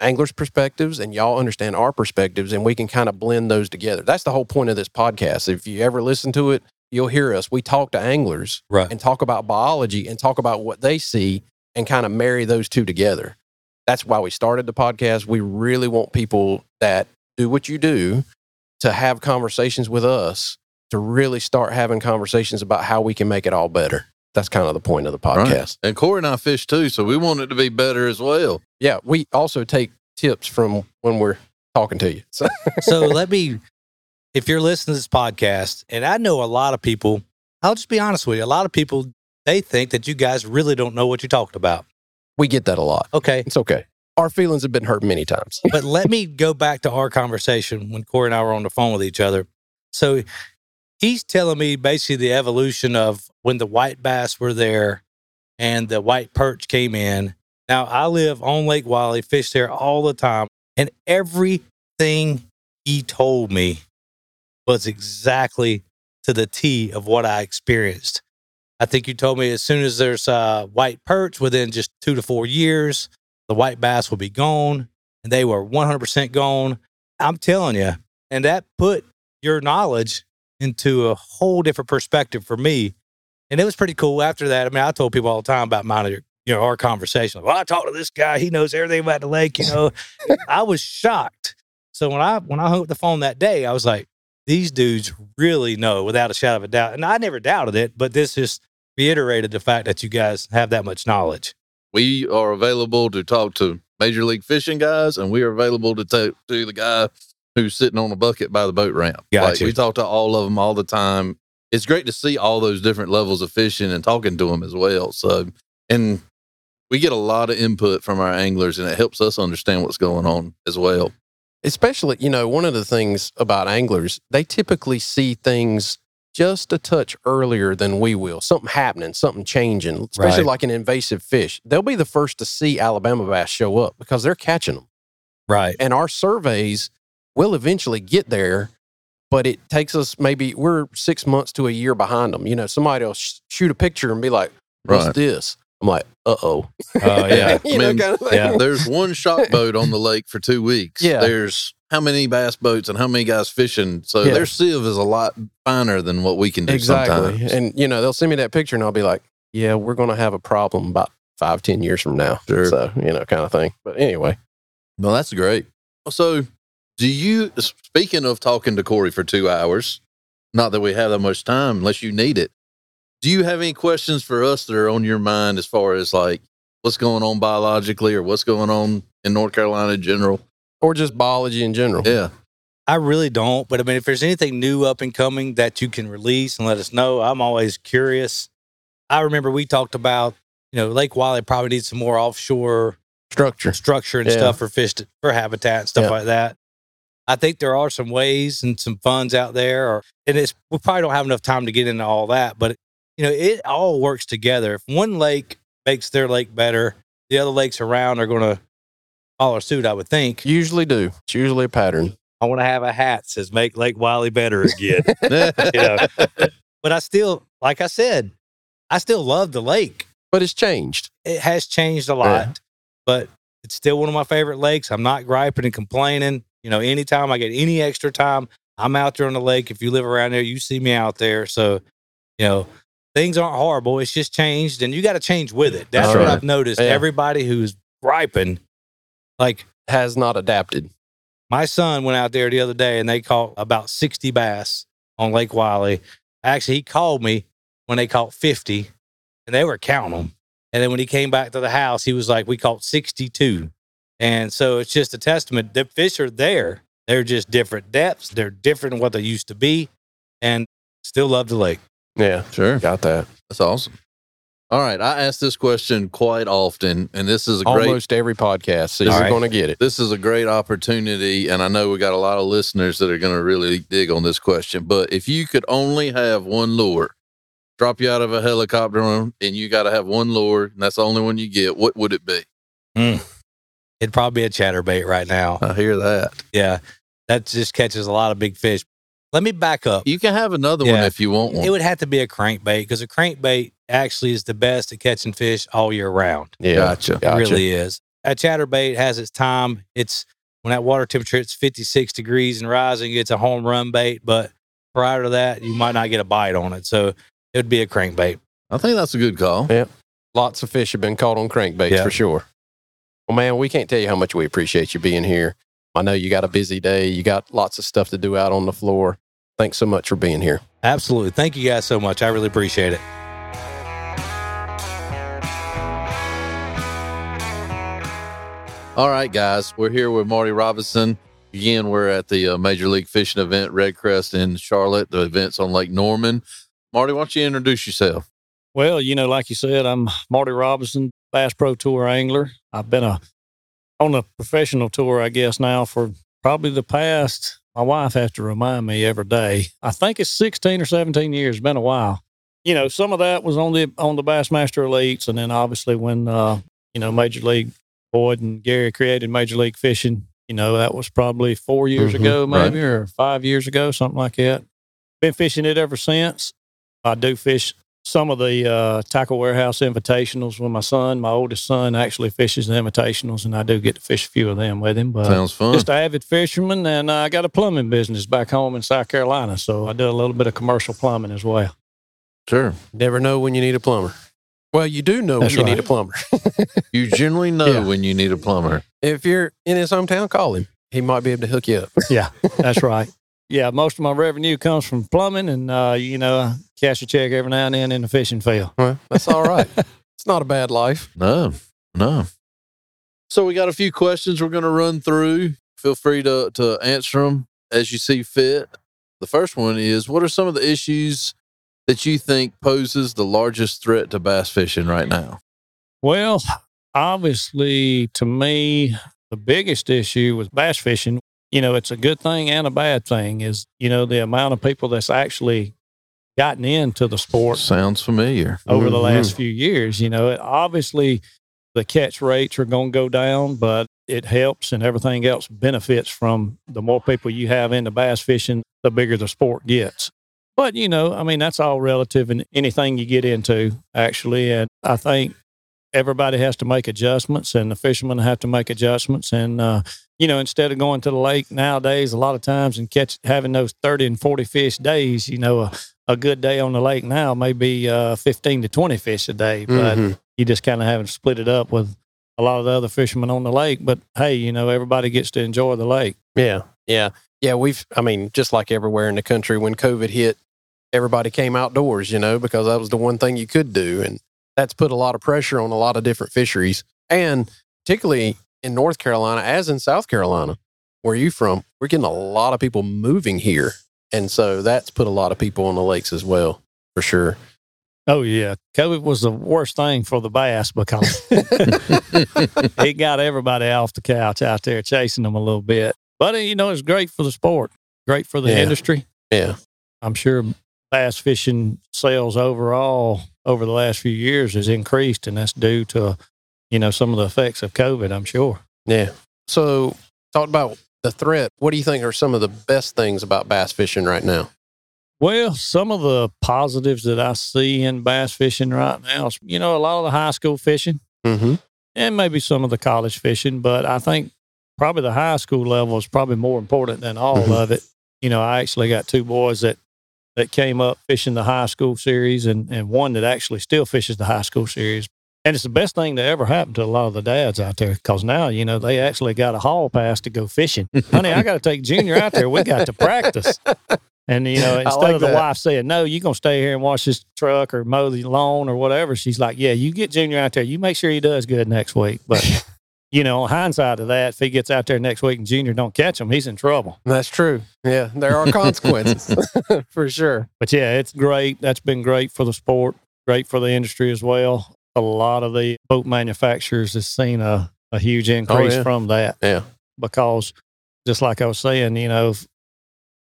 [0.00, 4.02] anglers perspectives and y'all understand our perspectives and we can kind of blend those together
[4.02, 7.32] that's the whole point of this podcast if you ever listen to it you'll hear
[7.32, 8.90] us we talk to anglers Right.
[8.90, 11.42] and talk about biology and talk about what they see
[11.74, 13.36] and kind of marry those two together.
[13.86, 15.26] That's why we started the podcast.
[15.26, 18.22] We really want people that do what you do
[18.80, 20.56] to have conversations with us
[20.90, 24.06] to really start having conversations about how we can make it all better.
[24.34, 25.46] That's kind of the point of the Right.
[25.46, 25.78] podcast.
[25.82, 28.60] And Corey and I fish too, so we want it to be better as well.
[28.80, 31.38] Yeah, we also take tips from when we're
[31.74, 32.22] talking to you.
[32.30, 32.46] So,
[32.80, 33.60] so let me,
[34.34, 37.22] if you're listening to this podcast, and I know a lot of people,
[37.62, 39.06] I'll just be honest with you, a lot of people,
[39.46, 41.86] they think that you guys really don't know what you're talking about.
[42.36, 43.08] we get that a lot.
[43.14, 43.44] Okay.
[43.46, 43.84] It's okay.
[44.16, 45.60] Our feelings have been hurt many times.
[45.70, 48.70] but let me go back to our conversation when Corey and I were on the
[48.70, 49.46] phone with each other.
[49.92, 50.22] So
[51.04, 55.02] he's telling me basically the evolution of when the white bass were there
[55.58, 57.34] and the white perch came in.
[57.68, 60.48] Now I live on Lake Wylie, fish there all the time,
[60.78, 62.42] and everything
[62.86, 63.80] he told me
[64.66, 65.82] was exactly
[66.22, 68.22] to the T of what I experienced.
[68.80, 72.14] I think you told me as soon as there's uh, white perch within just two
[72.14, 73.10] to four years,
[73.48, 74.88] the white bass will be gone
[75.22, 76.78] and they were 100% gone.
[77.20, 77.92] I'm telling you.
[78.30, 79.04] And that put
[79.42, 80.24] your knowledge
[80.64, 82.94] into a whole different perspective for me.
[83.50, 84.66] And it was pretty cool after that.
[84.66, 86.10] I mean, I told people all the time about mine,
[86.46, 87.42] you know, our conversation.
[87.42, 88.38] Well, I talked to this guy.
[88.38, 89.90] He knows everything about the lake, you know.
[90.48, 91.54] I was shocked.
[91.92, 94.08] So when I when I hung up the phone that day, I was like,
[94.46, 96.94] these dudes really know without a shadow of a doubt.
[96.94, 98.66] And I never doubted it, but this just
[98.98, 101.54] reiterated the fact that you guys have that much knowledge.
[101.92, 106.04] We are available to talk to major league fishing guys, and we are available to
[106.04, 107.08] talk to the guy
[107.54, 109.18] who's sitting on a bucket by the boat ramp.
[109.32, 109.64] Like Gotcha.
[109.64, 111.38] we talk to all of them all the time.
[111.70, 114.74] It's great to see all those different levels of fishing and talking to them as
[114.74, 115.12] well.
[115.12, 115.48] So,
[115.88, 116.20] and
[116.90, 119.96] we get a lot of input from our anglers, and it helps us understand what's
[119.98, 121.12] going on as well.
[121.64, 125.98] especially you know one of the things about anglers they typically see things
[126.34, 130.46] just a touch earlier than we will something happening something changing especially Right.
[130.46, 134.22] like an invasive fish they'll be the first to see alabama bass show up because
[134.22, 134.88] they're catching them
[135.48, 135.74] Right.
[135.80, 136.90] and our surveys
[137.34, 138.70] will eventually get there
[139.30, 142.66] but it takes us maybe we're six months to a year behind them you know
[142.66, 144.52] somebody will sh- shoot a picture and be like
[144.84, 145.14] what's Right.
[145.14, 146.68] this i'm like uh-oh
[147.02, 147.58] Oh, yeah.
[147.64, 148.56] you I know, kind of yeah.
[148.56, 151.02] There's one shock boat on the lake for two weeks.
[151.02, 151.20] Yeah.
[151.20, 154.02] There's how many bass boats and how many guys fishing.
[154.04, 154.32] So Yeah.
[154.34, 155.34] their sieve is a lot
[155.66, 157.52] finer than what we can do exactly sometimes.
[157.52, 159.22] and you know they'll send me that picture and i'll be like
[159.52, 162.64] yeah we're going to have a problem about five ten years from now Sure.
[162.66, 164.38] so you know kind of thing but anyway
[164.98, 165.66] Well, that's great.
[166.08, 166.46] So,
[166.96, 170.00] do you, speaking of talking to Corey for two hours,
[170.52, 172.50] not that we have that much time unless you need it,
[173.20, 176.12] do you have any questions for us that are on your mind as far as
[176.14, 176.42] like
[176.82, 180.40] what's going on biologically or what's going on in North Carolina in general?
[180.80, 182.28] or just biology in general Yeah.
[182.86, 183.66] I really don't.
[183.66, 186.68] But I mean, if there's anything new up and coming that you can release and
[186.68, 188.50] let us know, I'm always curious.
[189.08, 190.34] I remember we talked about,
[190.72, 192.98] you know, Lake Wylie probably needs some more offshore
[193.30, 193.72] Structure.
[193.72, 194.36] structure and Yeah.
[194.36, 196.10] stuff for fish to, for habitat and stuff Yeah.
[196.10, 196.58] like that.
[197.26, 200.78] I think there are some ways and some funds out there, or and it's we
[200.78, 202.76] probably don't have enough time to get into all that, but
[203.16, 204.74] you know it all works together.
[204.74, 205.56] If one lake
[205.86, 206.96] makes their lake better,
[207.30, 208.60] the other lakes around are going to
[209.38, 209.86] follow suit.
[209.86, 210.44] I would think.
[210.44, 211.12] Usually do.
[211.24, 212.16] It's usually a pattern.
[212.40, 215.96] I want to have a hat that says "Make Lake Wylie Better Again." you know,
[216.82, 218.32] but I still, like I said,
[218.90, 220.06] I still love the lake.
[220.30, 221.10] But it's changed.
[221.24, 222.60] it has changed a lot,
[223.06, 223.28] but
[223.62, 224.90] it's still one of my favorite lakes.
[224.90, 226.44] I'm not griping and complaining.
[226.64, 228.48] You know, anytime I get any extra time,
[228.78, 229.70] I'm out there on the lake.
[229.70, 231.46] If you live around there, you see me out there.
[231.46, 231.74] So,
[232.38, 232.66] you know,
[233.14, 234.00] things aren't horrible.
[234.00, 235.86] It's just changed, and you got to change with it.
[235.92, 236.32] That's That's what right.
[236.32, 236.80] I've noticed.
[236.80, 236.86] Yeah.
[236.88, 238.58] Everybody who's griping,
[239.38, 240.90] like Has not adapted.
[241.50, 244.86] my son went out there the other day and they caught about 60 bass
[245.18, 246.00] on Lake Wylie.
[246.42, 247.44] Actually, he called me
[247.86, 248.90] when they caught 50
[249.46, 250.32] and they were counting them.
[250.72, 253.70] And then when he came back to the house, he was like, We caught 62.
[254.24, 255.74] And so it's just a testament.
[255.74, 256.80] The fish are there.
[257.06, 258.30] They're just different depths.
[258.30, 259.90] They're different than what they used to be.
[260.40, 260.64] And
[261.02, 261.80] still love the lake.
[262.16, 262.42] Yeah.
[262.50, 262.78] Sure.
[262.78, 263.26] Got that.
[263.50, 263.98] That's awesome.
[264.70, 264.98] All right.
[264.98, 268.90] I ask this question quite often, and this is a great Almost every podcast.
[268.90, 269.28] So you're right.
[269.28, 269.78] going to get it.
[269.78, 273.10] this is a great opportunity and i know we got a lot of listeners that
[273.10, 276.70] are going to really dig on this question but if you could only have one
[276.78, 277.14] lure
[277.78, 280.96] drop you out of a helicopter and you got to have one lure and that's
[280.96, 282.42] the only one you get what would it be
[282.96, 283.16] hmm.
[284.00, 285.58] It'd probably be a chatterbait right now.
[285.62, 286.78] i hear that Yeah.
[287.28, 288.84] That just catches a lot of big fish.
[289.32, 290.06] Let me back up.
[290.06, 292.28] you can have another one if you want one It would have to be a
[292.28, 296.50] crankbait because a crankbait actually is the best at catching fish all year round.
[296.60, 296.74] Yeah.
[296.76, 297.38] gotcha It Gotcha.
[297.40, 298.00] really is.
[298.24, 299.84] A chatterbait has its time.
[299.94, 300.24] It's
[300.62, 304.22] when that water temperature hits 56 degrees and rising, it's a home run bait.
[304.24, 304.50] But
[304.94, 306.86] prior to that, you might not get a bite on it.
[306.86, 307.16] So it
[307.56, 308.38] would be a crankbait.
[308.70, 309.84] i think that's a good call Yeah.
[310.34, 312.02] Lots of fish have been caught on crankbaits Yeah.
[312.04, 312.44] for sure.
[313.28, 315.56] Well, man, we can't tell you how much we appreciate you being here.
[315.94, 317.08] I know you got a busy day.
[317.08, 319.18] You got lots of stuff to do out on the floor.
[319.56, 320.60] Thanks so much for being here.
[320.82, 321.30] Absolutely.
[321.30, 322.22] Thank you guys so much.
[322.22, 323.00] I really appreciate it.
[328.96, 331.18] all right guys we're here with marty robinson
[331.52, 335.72] again we're at the uh, major league fishing event REDCREST in charlotte the event's on
[335.72, 336.44] lake norman
[336.92, 338.30] marty why don't you introduce yourself
[338.72, 342.52] Well, you know, like you said, I'm Marty Robinson, Bass Pro Tour angler.
[342.72, 343.20] I've been a
[343.98, 346.12] on a professional tour, I guess, now for
[346.44, 347.58] probably the past.
[347.74, 349.66] My wife has to remind me every day.
[349.82, 351.56] I think it's 16 or 17 years.
[351.56, 352.22] It's been a while.
[352.64, 355.96] You know, some of that was on the on the Bassmaster Elites, and then obviously
[355.96, 356.60] when uh,
[356.94, 357.72] you know Major League
[358.12, 360.28] Boyd and Gary created Major League Fishing.
[360.48, 362.72] You know, that was probably four years Mhm, ago, right.
[362.72, 364.62] maybe, or five years ago, something like that.
[365.20, 366.52] Been fishing it ever since.
[367.02, 367.74] I do fish
[368.04, 371.20] some of the uh, tackle warehouse invitationals with my son.
[371.20, 374.50] My oldest son actually fishes the invitationals, and I do get to fish a few
[374.50, 375.10] of them with him.
[375.12, 378.76] But sounds fun just an avid fisherman, and I got a plumbing business back home
[378.76, 381.74] in South Carolina, so I do a little bit of commercial plumbing as well.
[382.48, 384.14] sure Never know when you need a plumber.
[384.72, 386.14] Well, you do know That's when you need a plumber.
[386.92, 387.86] you generally know Yeah.
[387.86, 390.66] when you need a plumber if you're in his hometown, call him.
[390.90, 391.90] He might be able to hook you up.
[392.10, 393.08] Yeah, that's right.
[393.54, 397.06] Yeah, most of my revenue comes from plumbing, and uh, you know, I cash a
[397.06, 398.72] check every now and then in the fishing field.
[398.76, 399.68] Well, that's all right.
[399.76, 401.08] it's not a bad life.
[401.14, 401.52] No,
[401.94, 402.26] no.
[403.30, 405.54] So we got a few questions we're going to run through.
[405.76, 408.70] Feel free to to answer them as you see fit.
[409.20, 411.36] The first one is: What are some of the issues
[411.86, 415.38] that you think poses the largest threat to bass fishing right now?
[416.02, 416.42] Well,
[416.92, 418.96] obviously, to me,
[419.30, 421.20] the biggest issue with bass fishing,
[421.54, 424.52] you know, it's a good thing and a bad thing, is, you know, the amount
[424.52, 425.72] of people that's actually
[426.36, 428.58] gotten into the sport Sounds familiar.
[428.66, 429.02] over the Mhm.
[429.02, 430.00] last few years.
[430.00, 431.20] You know, it, obviously,
[431.76, 436.08] the catch rates are going to go down, but it helps and everything else benefits
[436.10, 440.10] from the more people you have into bass fishing, the bigger the sport gets.
[440.56, 444.50] But, you know, I mean, that's all relative in anything you get into, actually.
[444.52, 445.34] And I think
[445.94, 449.32] everybody has to make adjustments and the fishermen have to make adjustments.
[449.32, 449.82] And, uh,
[450.18, 453.18] you know, instead of going to the lake nowadays, a lot of times and catch
[453.24, 455.72] having those 30 and 40 fish days, you know, a,
[456.08, 459.32] a good day on the lake now may be uh, 15 to 20 fish a
[459.32, 460.18] day, but Mhm.
[460.36, 461.96] you just kind of haven't split it up with
[462.36, 463.78] a lot of the other fishermen on the lake.
[463.80, 466.16] But hey, you know, everybody gets to enjoy the lake.
[466.34, 466.62] Yeah.
[466.86, 467.10] Yeah.
[467.40, 467.54] Yeah.
[467.54, 470.36] We've, I mean, just like everywhere in the country, when COVID hit,
[470.92, 474.02] everybody came outdoors, you know, because that was the one thing you could do.
[474.02, 474.20] And
[474.56, 476.84] that's put a lot of pressure on a lot of different fisheries.
[477.10, 477.50] And
[477.84, 480.56] particularly in North Carolina, as in South Carolina,
[481.02, 483.72] where you from, we're getting a lot of people moving here.
[484.12, 486.62] And so that's put a lot of people on the lakes as well,
[486.94, 487.36] for sure.
[488.06, 493.92] Oh yeah, COVID was the worst thing for the bass because it got everybody off
[493.94, 495.94] the couch out there chasing them a little bit.
[496.18, 497.72] But uh, you know, it's great for the sport,
[498.06, 498.58] great for the Yeah.
[498.62, 499.06] industry.
[499.30, 499.56] Yeah.
[500.02, 500.44] I'm sure
[500.90, 506.16] bass fishing sales overall over the last few years has increased, and that's due to
[506.70, 508.10] you know some of the effects of COVID.
[508.12, 508.60] I'm sure.
[508.86, 509.10] Yeah.
[509.48, 509.96] So,
[510.32, 511.50] talk about the threat.
[511.58, 514.50] What do you think are some of the best things about bass fishing right now?
[515.20, 519.58] Well, some of the positives that I see in bass fishing right now is, you
[519.58, 521.54] know, a lot of the high school fishing Mm-hmm.
[521.94, 524.32] and maybe some of the college fishing, but I think
[524.76, 527.62] probably the high school level is probably more important than all Mhm.
[527.62, 527.82] of it.
[528.20, 529.78] You know, I actually got two boys that
[530.36, 534.16] that came up fishing the high school series and, and one that actually still fishes
[534.16, 535.08] the high school series.
[535.44, 537.76] And it's the best thing that ever happened to a lot of the dads out
[537.76, 540.88] there because now, you know, they actually got a hall pass to go fishing.
[541.10, 542.48] Honey, I got to take Junior out there.
[542.48, 543.58] We got to practice.
[544.26, 545.34] And, you know, instead like of the that.
[545.34, 548.24] wife saying, no, you're going to stay here and wash this truck or mow the
[548.24, 550.62] lawn or whatever, she's like, yeah, you get Junior out there.
[550.62, 552.22] You make sure he does good next week.
[552.26, 552.66] But,
[553.14, 555.72] you know, on hindsight of that, if he gets out there next week and Junior
[555.72, 556.98] don't catch him, he's in trouble.
[557.04, 557.62] That's true.
[557.84, 559.32] Yeah, there are consequences
[559.88, 560.48] for sure.
[560.58, 561.60] But yeah, it's great.
[561.60, 562.96] That's been great for the sport,
[563.28, 564.74] great for the industry as well.
[564.96, 568.82] A lot of the boat manufacturers has seen a, a huge increase Oh, yeah.
[568.82, 569.36] from that.
[569.40, 569.62] Yeah.
[569.96, 570.52] Because
[571.06, 572.34] just like I was saying, you know,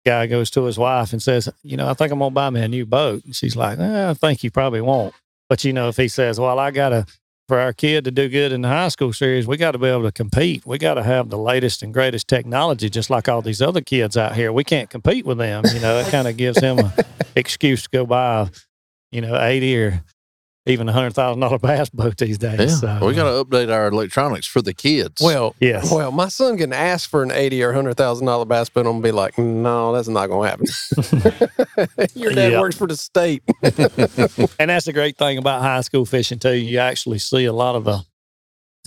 [0.05, 2.61] guy goes to his wife and says, you know, I think I'm gonna buy me
[2.61, 3.25] a new boat.
[3.25, 5.15] And she's like, eh, I think you probably won't.
[5.49, 7.07] But you know, if he says, Well, I gotta
[7.49, 9.87] for our kid to do good in the high school series, we got to be
[9.87, 10.65] able to compete.
[10.67, 14.15] We got to have the latest and greatest technology, just like all these other kids
[14.15, 14.53] out here.
[14.53, 15.63] We can't compete with them.
[15.73, 16.91] You know, it kind of gives him an
[17.35, 18.49] excuse to go buy,
[19.11, 20.03] you know, eighty or
[20.69, 22.59] even a hundred thousand dollar bass boat these days.
[22.81, 22.99] Yeah.
[22.99, 25.21] So, we got to update our electronics for the kids.
[25.21, 28.69] Well, yes, well, my son can ask for an eighty or hundred thousand dollar bass
[28.69, 28.85] boat.
[28.85, 30.67] I'm gonna be like, no, that's not gonna happen.
[32.15, 32.59] Your dad Yeah.
[32.61, 33.43] works for the state.
[33.63, 36.53] and that's the great thing about high school fishing too.
[36.55, 38.03] You actually see a lot of the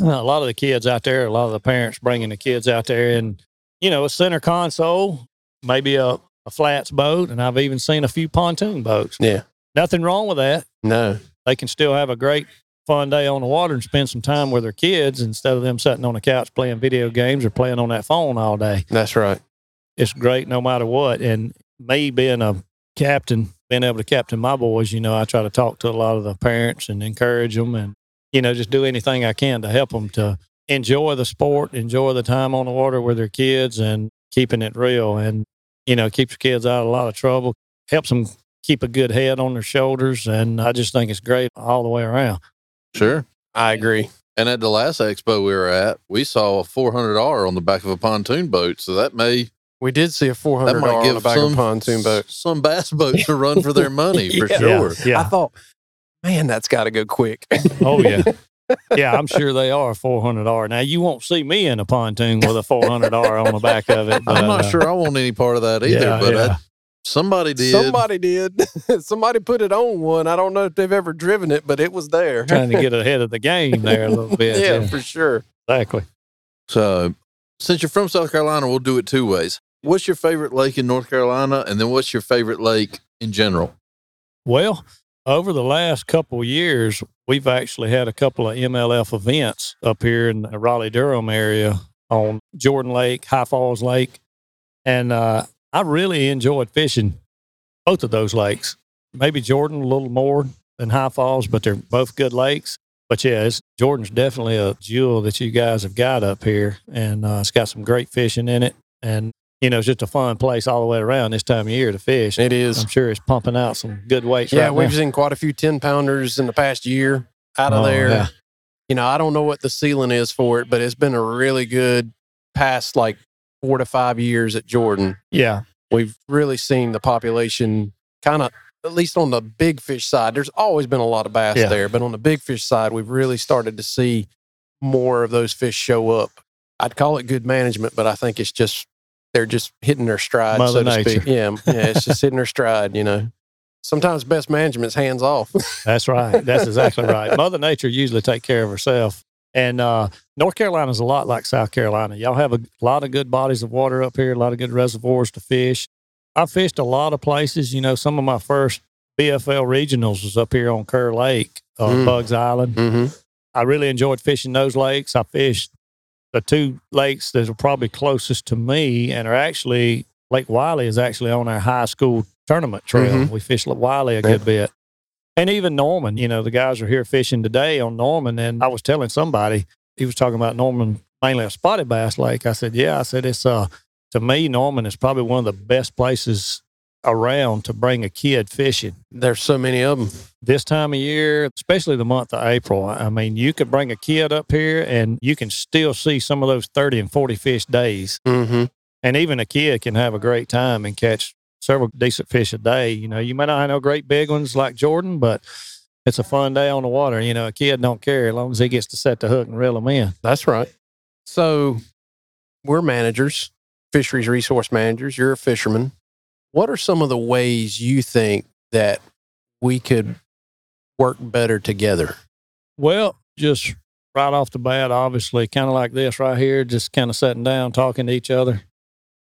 [0.00, 2.36] uh, a lot of the kids out there, a lot of the parents bringing the
[2.36, 3.42] kids out there, and
[3.80, 5.26] you know, a center console,
[5.62, 9.16] maybe a, a flats boat, and I've even seen a few pontoon boats.
[9.20, 9.42] Yeah.
[9.74, 10.64] Nothing wrong with that.
[10.82, 11.18] No.
[11.46, 12.46] They can still have a great
[12.86, 15.78] fun day on the water and spend some time with their kids instead of them
[15.78, 18.84] sitting on the couch playing video games or playing on that phone all day.
[18.88, 19.40] That's right.
[19.96, 21.20] It's great no matter what.
[21.20, 22.62] And me being a
[22.96, 25.90] captain, being able to captain my boys, you know, I try to talk to a
[25.90, 27.94] lot of the parents and encourage them and,
[28.32, 30.38] you know, just do anything I can to help them to
[30.68, 34.74] enjoy the sport, enjoy the time on the water with their kids and keeping it
[34.76, 35.16] real.
[35.18, 35.44] And,
[35.86, 37.54] you know, keeps the kids out of a lot of trouble,
[37.88, 38.26] helps them
[38.62, 40.26] keep a good head on their shoulders.
[40.26, 42.40] And I just think it's great all the way around.
[42.94, 43.26] sure.
[43.54, 44.08] I agree.
[44.36, 47.84] And at the last expo we were at, we saw a 400R on the back
[47.84, 48.80] of a pontoon boat.
[48.80, 49.50] So that may
[49.80, 51.56] We did see a four that might dollar on give the back some of a
[51.56, 52.24] pontoon boat.
[52.30, 54.58] some bass boats to run for their money for Yeah.
[54.58, 54.92] sure.
[55.04, 55.20] Yeah.
[55.20, 55.52] I thought,
[56.22, 57.46] man, that's got to go quick.
[57.82, 58.22] Oh yeah.
[58.96, 60.66] Yeah, I'm sure they are 400R.
[60.70, 64.08] Now you won't see me in a pontoon with a 400R on the back of
[64.08, 64.24] it.
[64.24, 66.56] But, I'm not uh, sure I want any part of that either, yeah, but yeah.
[67.04, 67.72] I, somebody did.
[67.72, 68.62] Somebody did.
[69.00, 70.26] Somebody put it on one.
[70.26, 72.46] I don't know if they've ever driven it, but it was there.
[72.46, 74.58] trying to get ahead of the game there a little bit.
[74.60, 75.44] yeah, yeah, for sure.
[75.68, 76.04] exactly.
[76.68, 77.14] So,
[77.58, 79.60] since you're from South Carolina, we'll do it two ways.
[79.82, 81.64] What's your favorite lake in North Carolina?
[81.66, 83.74] And then what's your favorite lake in general?
[84.44, 84.84] Well,
[85.26, 90.02] over the last couple of years, we've actually had a couple of MLF events up
[90.02, 91.80] here in the Raleigh Durham area
[92.10, 94.20] on Jordan Lake, High Falls Lake.
[94.84, 97.18] And uh, I really enjoyed fishing
[97.86, 98.76] both of those lakes.
[99.14, 100.46] Maybe Jordan a little more
[100.78, 102.78] than High Falls, but they're both good lakes.
[103.08, 106.78] But yeah, it's, Jordan's definitely a jewel that you guys have got up here.
[106.90, 108.74] And uh, it's got some great fishing in it.
[109.02, 111.72] And, you know, it's just a fun place all the way around this time of
[111.72, 112.38] year to fish.
[112.38, 112.78] It is.
[112.82, 114.96] I'm sure it's pumping out some good weights Yeah, right we've now.
[114.96, 118.08] seen quite a few 10 pounders in the past year out of Oh, there.
[118.08, 118.26] yeah.
[118.88, 121.22] You know, I don't know what the ceiling is for it, but it's been a
[121.22, 122.12] really good
[122.54, 123.18] past like
[123.62, 125.16] four to five years at Jordan.
[125.30, 125.62] Yeah.
[125.90, 127.92] We've really seen the population
[128.22, 128.50] kind of,
[128.84, 131.68] at least on the big fish side, there's always been a lot of bass Yeah.
[131.68, 134.26] there, but on the big fish side, we've really started to see
[134.80, 136.30] more of those fish show up.
[136.80, 138.86] I'd call it good management, but I think it's just,
[139.34, 141.10] they're just hitting their stride, Mother so to Nature.
[141.10, 141.26] speak.
[141.26, 143.30] Yeah, yeah, it's just hitting their stride, you know.
[143.84, 145.52] Sometimes best management's hands off.
[145.84, 146.44] That's right.
[146.44, 147.36] That's exactly right.
[147.36, 149.24] Mother Nature usually take care of herself.
[149.54, 152.16] And uh, North Carolina's a lot like South Carolina.
[152.16, 154.72] Y'all have a lot of good bodies of water up here, a lot of good
[154.72, 155.88] reservoirs to fish.
[156.34, 157.74] I fished a lot of places.
[157.74, 158.80] You know, some of my first
[159.20, 162.06] BFL regionals was up here on Kerr Lake, uh, Mm.
[162.06, 162.74] Buggs Island.
[162.76, 163.06] mm-hmm.
[163.54, 165.14] I really enjoyed fishing those lakes.
[165.14, 165.70] I fished
[166.32, 170.96] the two lakes that are probably closest to me and are actually Lake Wylie is
[170.96, 173.12] actually on our high school tournament trail.
[173.26, 173.28] Mhm.
[173.28, 174.22] We fished Lake Wylie a Yeah.
[174.22, 174.70] good bit.
[175.36, 178.38] And even Norman, you know, the guys are here fishing today on Norman.
[178.38, 179.66] And I was telling somebody,
[179.96, 182.44] he was talking about Norman, mainly a spotted bass lake.
[182.44, 183.68] I said, yeah, I said, it's, uh,
[184.10, 186.62] to me, Norman is probably one of the best places
[187.04, 188.94] around to bring a kid fishing.
[189.10, 190.10] There's so many of them.
[190.40, 193.96] This time of year, especially the month of April, I mean, you could bring a
[193.96, 197.64] kid up here and you can still see some of those 30 and 40 fish
[197.66, 198.20] days.
[198.26, 198.64] Mm-hmm.
[199.02, 202.58] And even a kid can have a great time and catch several decent fish a
[202.58, 202.90] day.
[202.90, 205.42] You know, you may not have no great big ones like Jordan, but
[206.04, 207.20] it's a fun day on the water.
[207.20, 209.46] You know, a kid don't care as long as he gets to set the hook
[209.46, 210.12] and reel them in.
[210.22, 210.72] That's right.
[211.24, 211.78] So
[212.64, 213.52] we're managers,
[213.92, 215.16] fisheries resource managers.
[215.16, 215.92] You're a fisherman.
[216.50, 219.00] What are some of the ways you think that
[219.60, 220.16] we could
[220.98, 222.16] work better together?
[222.76, 223.74] Well, just
[224.14, 227.44] right off the bat, obviously, kind of like this right here, just kind of sitting
[227.44, 228.62] down, talking to each other.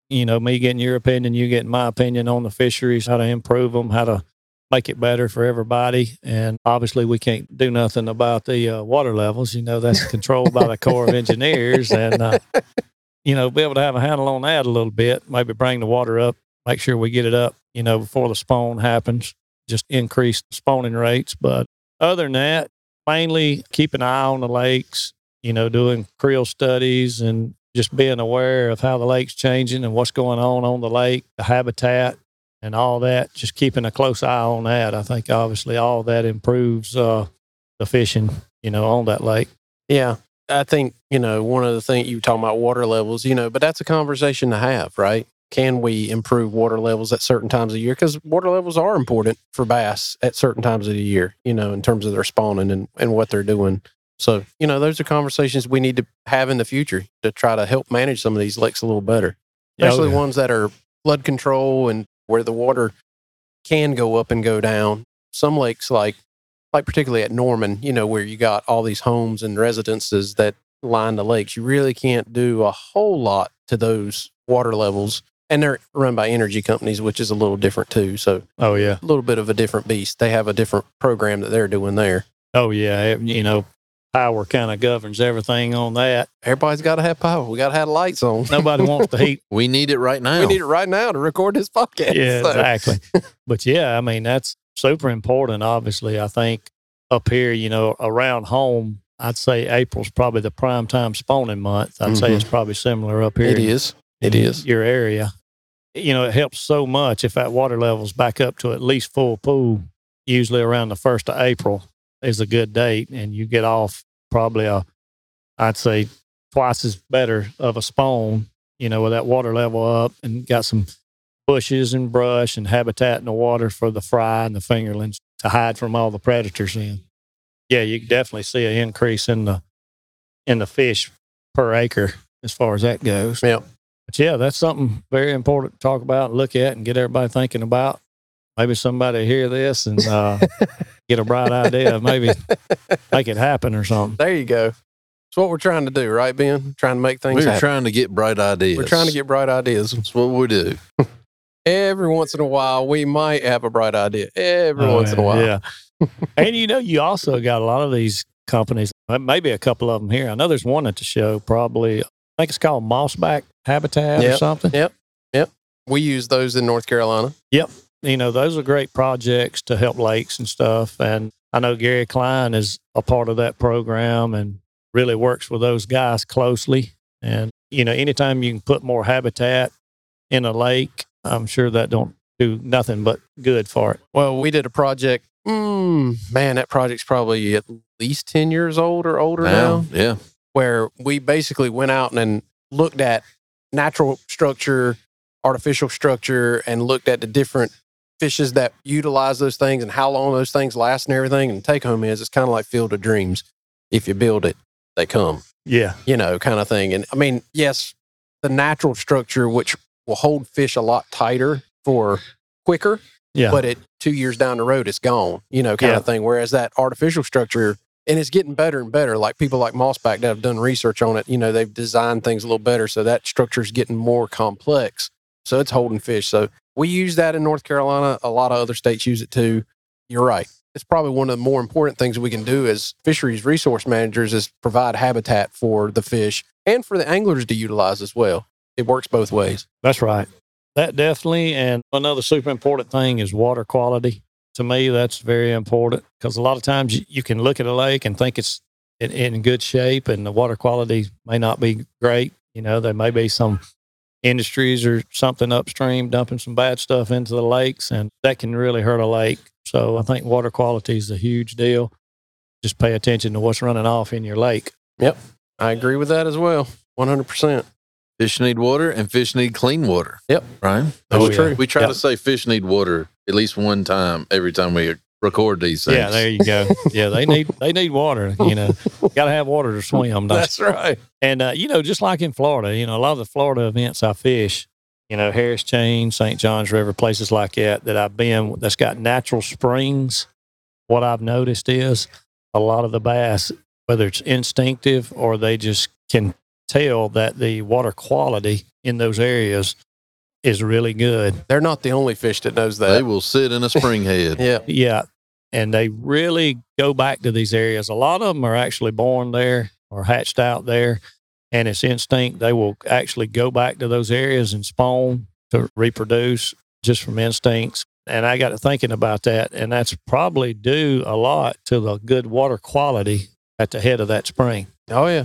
[0.09, 3.25] You know, me getting your opinion, you getting my opinion on the fisheries, how to
[3.25, 4.25] improve them, how to
[4.71, 6.19] make it better for everybody.
[6.23, 9.55] And obviously, we can't do nothing about the uh, water levels.
[9.55, 11.91] You know, that's controlled by the Corps of Engineers.
[11.93, 12.39] And, uh,
[13.25, 15.81] you know, be able to have a handle on that a little bit, maybe bring
[15.81, 19.35] the water up, make sure we get it up, you know, before the spawn happens,
[19.69, 21.35] just increase the spawning rates.
[21.35, 21.67] But
[22.01, 22.71] other than that,
[23.07, 28.19] mainly keep an eye on the lakes, you know, doing creel studies and just being
[28.19, 32.17] aware of how the lake's changing and what's going on on the lake, the habitat,
[32.63, 33.33] and all that.
[33.35, 34.95] Just keeping a close eye on that.
[34.95, 37.27] I think obviously all that improves uh,
[37.79, 38.31] the fishing,
[38.63, 39.49] you know, on that lake.
[39.89, 40.17] Yeah.
[40.49, 43.35] I think, you know, one of the things you were talking about water levels, you
[43.35, 45.27] know, but that's a conversation to have, right?
[45.51, 47.95] Can we improve water levels at certain times of year?
[47.95, 51.73] Because water levels are important for bass at certain times of the year, you know,
[51.73, 53.83] in terms of their spawning and, and what they're doing.
[54.19, 57.55] So, you know, those are conversations we need to have in the future to try
[57.57, 59.37] to help manage some of these lakes a little better,
[59.81, 60.17] oh, especially yeah.
[60.17, 60.71] ones that are
[61.05, 62.93] flood control and where the water
[63.65, 65.05] can go up and go down.
[65.33, 66.17] Some lakes, like
[66.73, 70.55] like particularly at Norman, you know, where you got all these homes and residences that
[70.83, 75.23] line the lakes, you really can't do a whole lot to those water levels.
[75.49, 78.17] And they're run by energy companies, which is a little different too.
[78.17, 78.99] So Oh, yeah.
[79.01, 80.19] a little bit of a different beast.
[80.19, 82.27] They have a different program that they're doing there.
[82.53, 83.17] Oh, yeah.
[83.17, 83.65] You know,
[84.17, 86.29] power kind of governs everything on that.
[86.43, 87.45] Everybody's got to have power.
[87.45, 88.47] We got to have lights on.
[88.51, 89.43] Nobody wants the heat.
[89.51, 90.41] We need it right now.
[90.41, 92.15] We need it right now to record this podcast.
[92.15, 93.23] Yeah, So- exactly.
[93.47, 95.63] but yeah, I mean, that's super important.
[95.63, 96.71] Obviously, I think
[97.11, 101.97] up here, you know, around home, I'd say April's probably the prime time spawning month.
[102.01, 102.35] I'd say Mhm.
[102.37, 103.47] it's probably similar up here.
[103.49, 103.95] It is.
[104.21, 104.65] It is.
[104.67, 105.33] your area.
[105.95, 109.13] You know, it helps so much if that water level's back up to at least
[109.15, 109.83] full pool.
[110.27, 111.85] Usually around the first of April
[112.23, 114.85] is a good date, and you get off probably a,
[115.59, 116.09] I'd say
[116.53, 118.47] twice as better of a spawn.
[118.79, 120.87] You know, with that water level up and got some
[121.47, 125.49] bushes and brush and habitat in the water for the fry and the fingerlings to
[125.49, 127.01] hide from all the predators in.
[127.69, 129.63] Yeah, you definitely see an increase in the
[130.47, 131.11] in the fish
[131.55, 133.43] per acre as far as that goes.
[133.43, 133.65] Yep.
[134.07, 137.29] But yeah, that's something very important to talk about, and look at, and get everybody
[137.29, 138.01] thinking about.
[138.57, 140.39] Maybe somebody hear this and uh,
[141.09, 142.31] get a bright idea of maybe
[143.13, 144.17] make it happen or something.
[144.17, 144.67] There you go.
[145.29, 146.75] It's what we're trying to do, right, Ben?
[146.79, 147.61] Trying to make things We're happen.
[147.61, 148.79] trying to get bright ideas.
[148.79, 149.91] we're trying to get bright ideas.
[149.93, 150.77] That's what we do.
[151.67, 154.29] Every once in a while, we might have a bright idea.
[154.37, 155.43] Every Oh, once in a while.
[155.45, 155.59] Yeah.
[156.37, 159.91] and you know, you also got a lot of these companies, uh, maybe a couple
[159.91, 160.31] of them here.
[160.31, 162.07] I know there's one at the show, probably, I
[162.39, 164.71] think it's called Mossback Habitat or something.
[164.73, 164.93] Yep.
[165.33, 165.51] yep.
[165.89, 167.35] We use those in North Carolina.
[168.07, 171.01] You know, those are great projects to help lakes and stuff.
[171.01, 174.61] And I know Gary Klein is a part of that program and
[174.93, 176.93] really works with those guys closely.
[177.23, 179.73] And, you know, anytime you can put more habitat
[180.31, 184.01] in a lake, I'm sure that don't do nothing but good for it.
[184.13, 185.27] Well, we did a project.
[185.47, 187.65] Mm, man, that project's probably at
[188.01, 189.81] least 10 years old or older now.
[189.81, 190.17] Now, yeah.
[190.53, 193.23] where we basically went out and looked at
[193.73, 194.97] natural structure,
[195.45, 197.73] artificial structure, and looked at the different
[198.19, 201.51] fishes that utilize those things and how long those things last and everything.
[201.51, 203.45] And take home is it's kind of like Field of Dreams.
[203.91, 204.57] If you build it,
[204.97, 205.95] they come, Yeah.
[206.07, 206.93] you know, kind of thing.
[206.95, 207.95] And I mean, yes,
[208.43, 212.21] the natural structure, which will hold fish a lot tighter for
[212.65, 213.01] quicker,
[213.35, 213.51] Yeah.
[213.51, 215.99] but it two years down the road, it's gone, you know, kind Yeah.
[215.99, 216.23] of thing.
[216.23, 219.19] Whereas that artificial structure, and it's getting better and better.
[219.19, 222.45] Like people like Mossback that have done research on it, you know, they've designed things
[222.45, 222.87] a little better.
[222.89, 225.11] So that structure is getting more complex.
[225.47, 226.27] So it's holding fish.
[226.27, 228.19] So we use that in North Carolina.
[228.23, 229.65] A lot of other states use it too.
[230.09, 230.49] You're right.
[230.75, 234.35] It's probably one of the more important things we can do as fisheries resource managers
[234.35, 238.47] is provide habitat for the fish and for the anglers to utilize as well.
[238.77, 239.67] It works both ways.
[239.83, 240.29] That's right.
[240.75, 241.55] That definitely.
[241.55, 244.23] And another super important thing is water quality.
[244.55, 247.73] to me, that's very important because a lot of times you, can look at a
[247.73, 248.61] lake and think it's
[249.01, 252.33] in good shape and the water quality may not be great.
[252.55, 253.61] You know, there may be some
[254.27, 258.83] industries or something upstream dumping some bad stuff into the lakes, and that can really
[258.83, 259.39] hurt a lake.
[259.65, 261.93] So I think water quality is a huge deal.
[262.63, 264.73] Just pay attention to what's running off in your lake.
[264.99, 265.17] Yep.
[265.59, 266.69] I agree with that as well.
[266.99, 267.65] 100%.
[268.19, 270.21] Fish need water and fish need clean water.
[270.29, 270.45] Yep.
[270.63, 270.85] Right?
[271.11, 271.37] Oh, we, yeah.
[271.37, 271.91] try, we try Yep.
[271.91, 274.95] to say fish need water at least one time every time we
[275.27, 275.97] record these things.
[275.97, 276.67] Yeah, there you go.
[276.93, 278.35] Yeah, they need they need water.
[278.39, 278.71] You know,
[279.15, 280.11] got to have water to swim.
[280.11, 280.29] don't you?
[280.29, 280.99] That's right.
[281.21, 283.67] And uh, you know, just like in Florida, you know, a lot of the Florida
[283.67, 284.67] events I fish,
[285.11, 286.41] you know, Harris Chain, St.
[286.41, 290.27] John's River, places like that that I've been that's got natural springs.
[290.87, 292.07] What I've noticed is
[292.55, 293.53] a lot of the bass,
[293.87, 296.35] whether it's instinctive or they just can
[296.69, 299.77] tell that the water quality in those areas
[300.43, 301.35] is really good.
[301.49, 302.91] They're not the only fish that knows that.
[302.91, 304.39] They will sit in a spring head.
[304.41, 304.61] yeah.
[304.67, 305.03] Yeah.
[305.57, 307.89] And they really go back to these areas.
[307.89, 311.01] A lot of them are actually born there or hatched out there.
[311.51, 312.41] And it's instinct.
[312.41, 316.53] They will actually go back to those areas and spawn to reproduce
[316.83, 317.87] just from instincts.
[318.07, 319.53] And I got to thinking about that.
[319.53, 323.29] And that's probably due a lot to the good water quality
[323.59, 324.67] at the head of that spring.
[324.91, 325.25] Oh, yeah.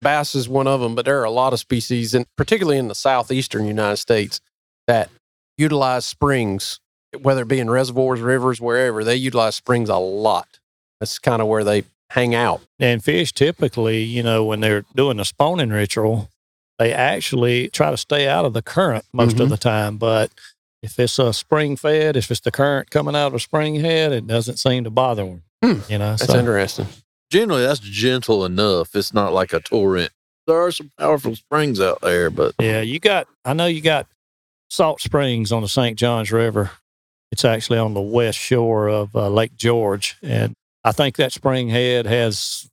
[0.00, 2.86] Bass is one of them, but there are a lot of species, and particularly in
[2.86, 4.40] the southeastern United States,
[4.86, 5.10] that
[5.58, 6.78] utilize springs,
[7.20, 9.04] whether it be in reservoirs, rivers, wherever.
[9.04, 10.58] They utilize springs a lot.
[11.00, 12.60] That's kind of where they hang out.
[12.78, 16.30] And fish typically, you know, when they're doing the spawning ritual,
[16.78, 19.50] they actually try to stay out of the current most of Mhm.
[19.50, 19.96] the time.
[19.98, 20.30] But
[20.82, 24.12] if it's a spring fed, if it's the current coming out of a spring head,
[24.12, 25.42] it doesn't seem to bother them.
[25.62, 25.80] Hmm.
[25.90, 26.88] You know, That's so interesting.
[27.30, 28.94] Generally, that's gentle enough.
[28.94, 30.10] It's not like a torrent.
[30.46, 33.26] There are some powerful springs out there, but yeah, you got.
[33.44, 34.06] I know you got
[34.70, 35.96] Salt Springs on the St.
[35.98, 36.72] Johns River.
[37.32, 40.52] It's actually on the west shore of uh, Lake George, and
[40.84, 42.68] I think that spring head has.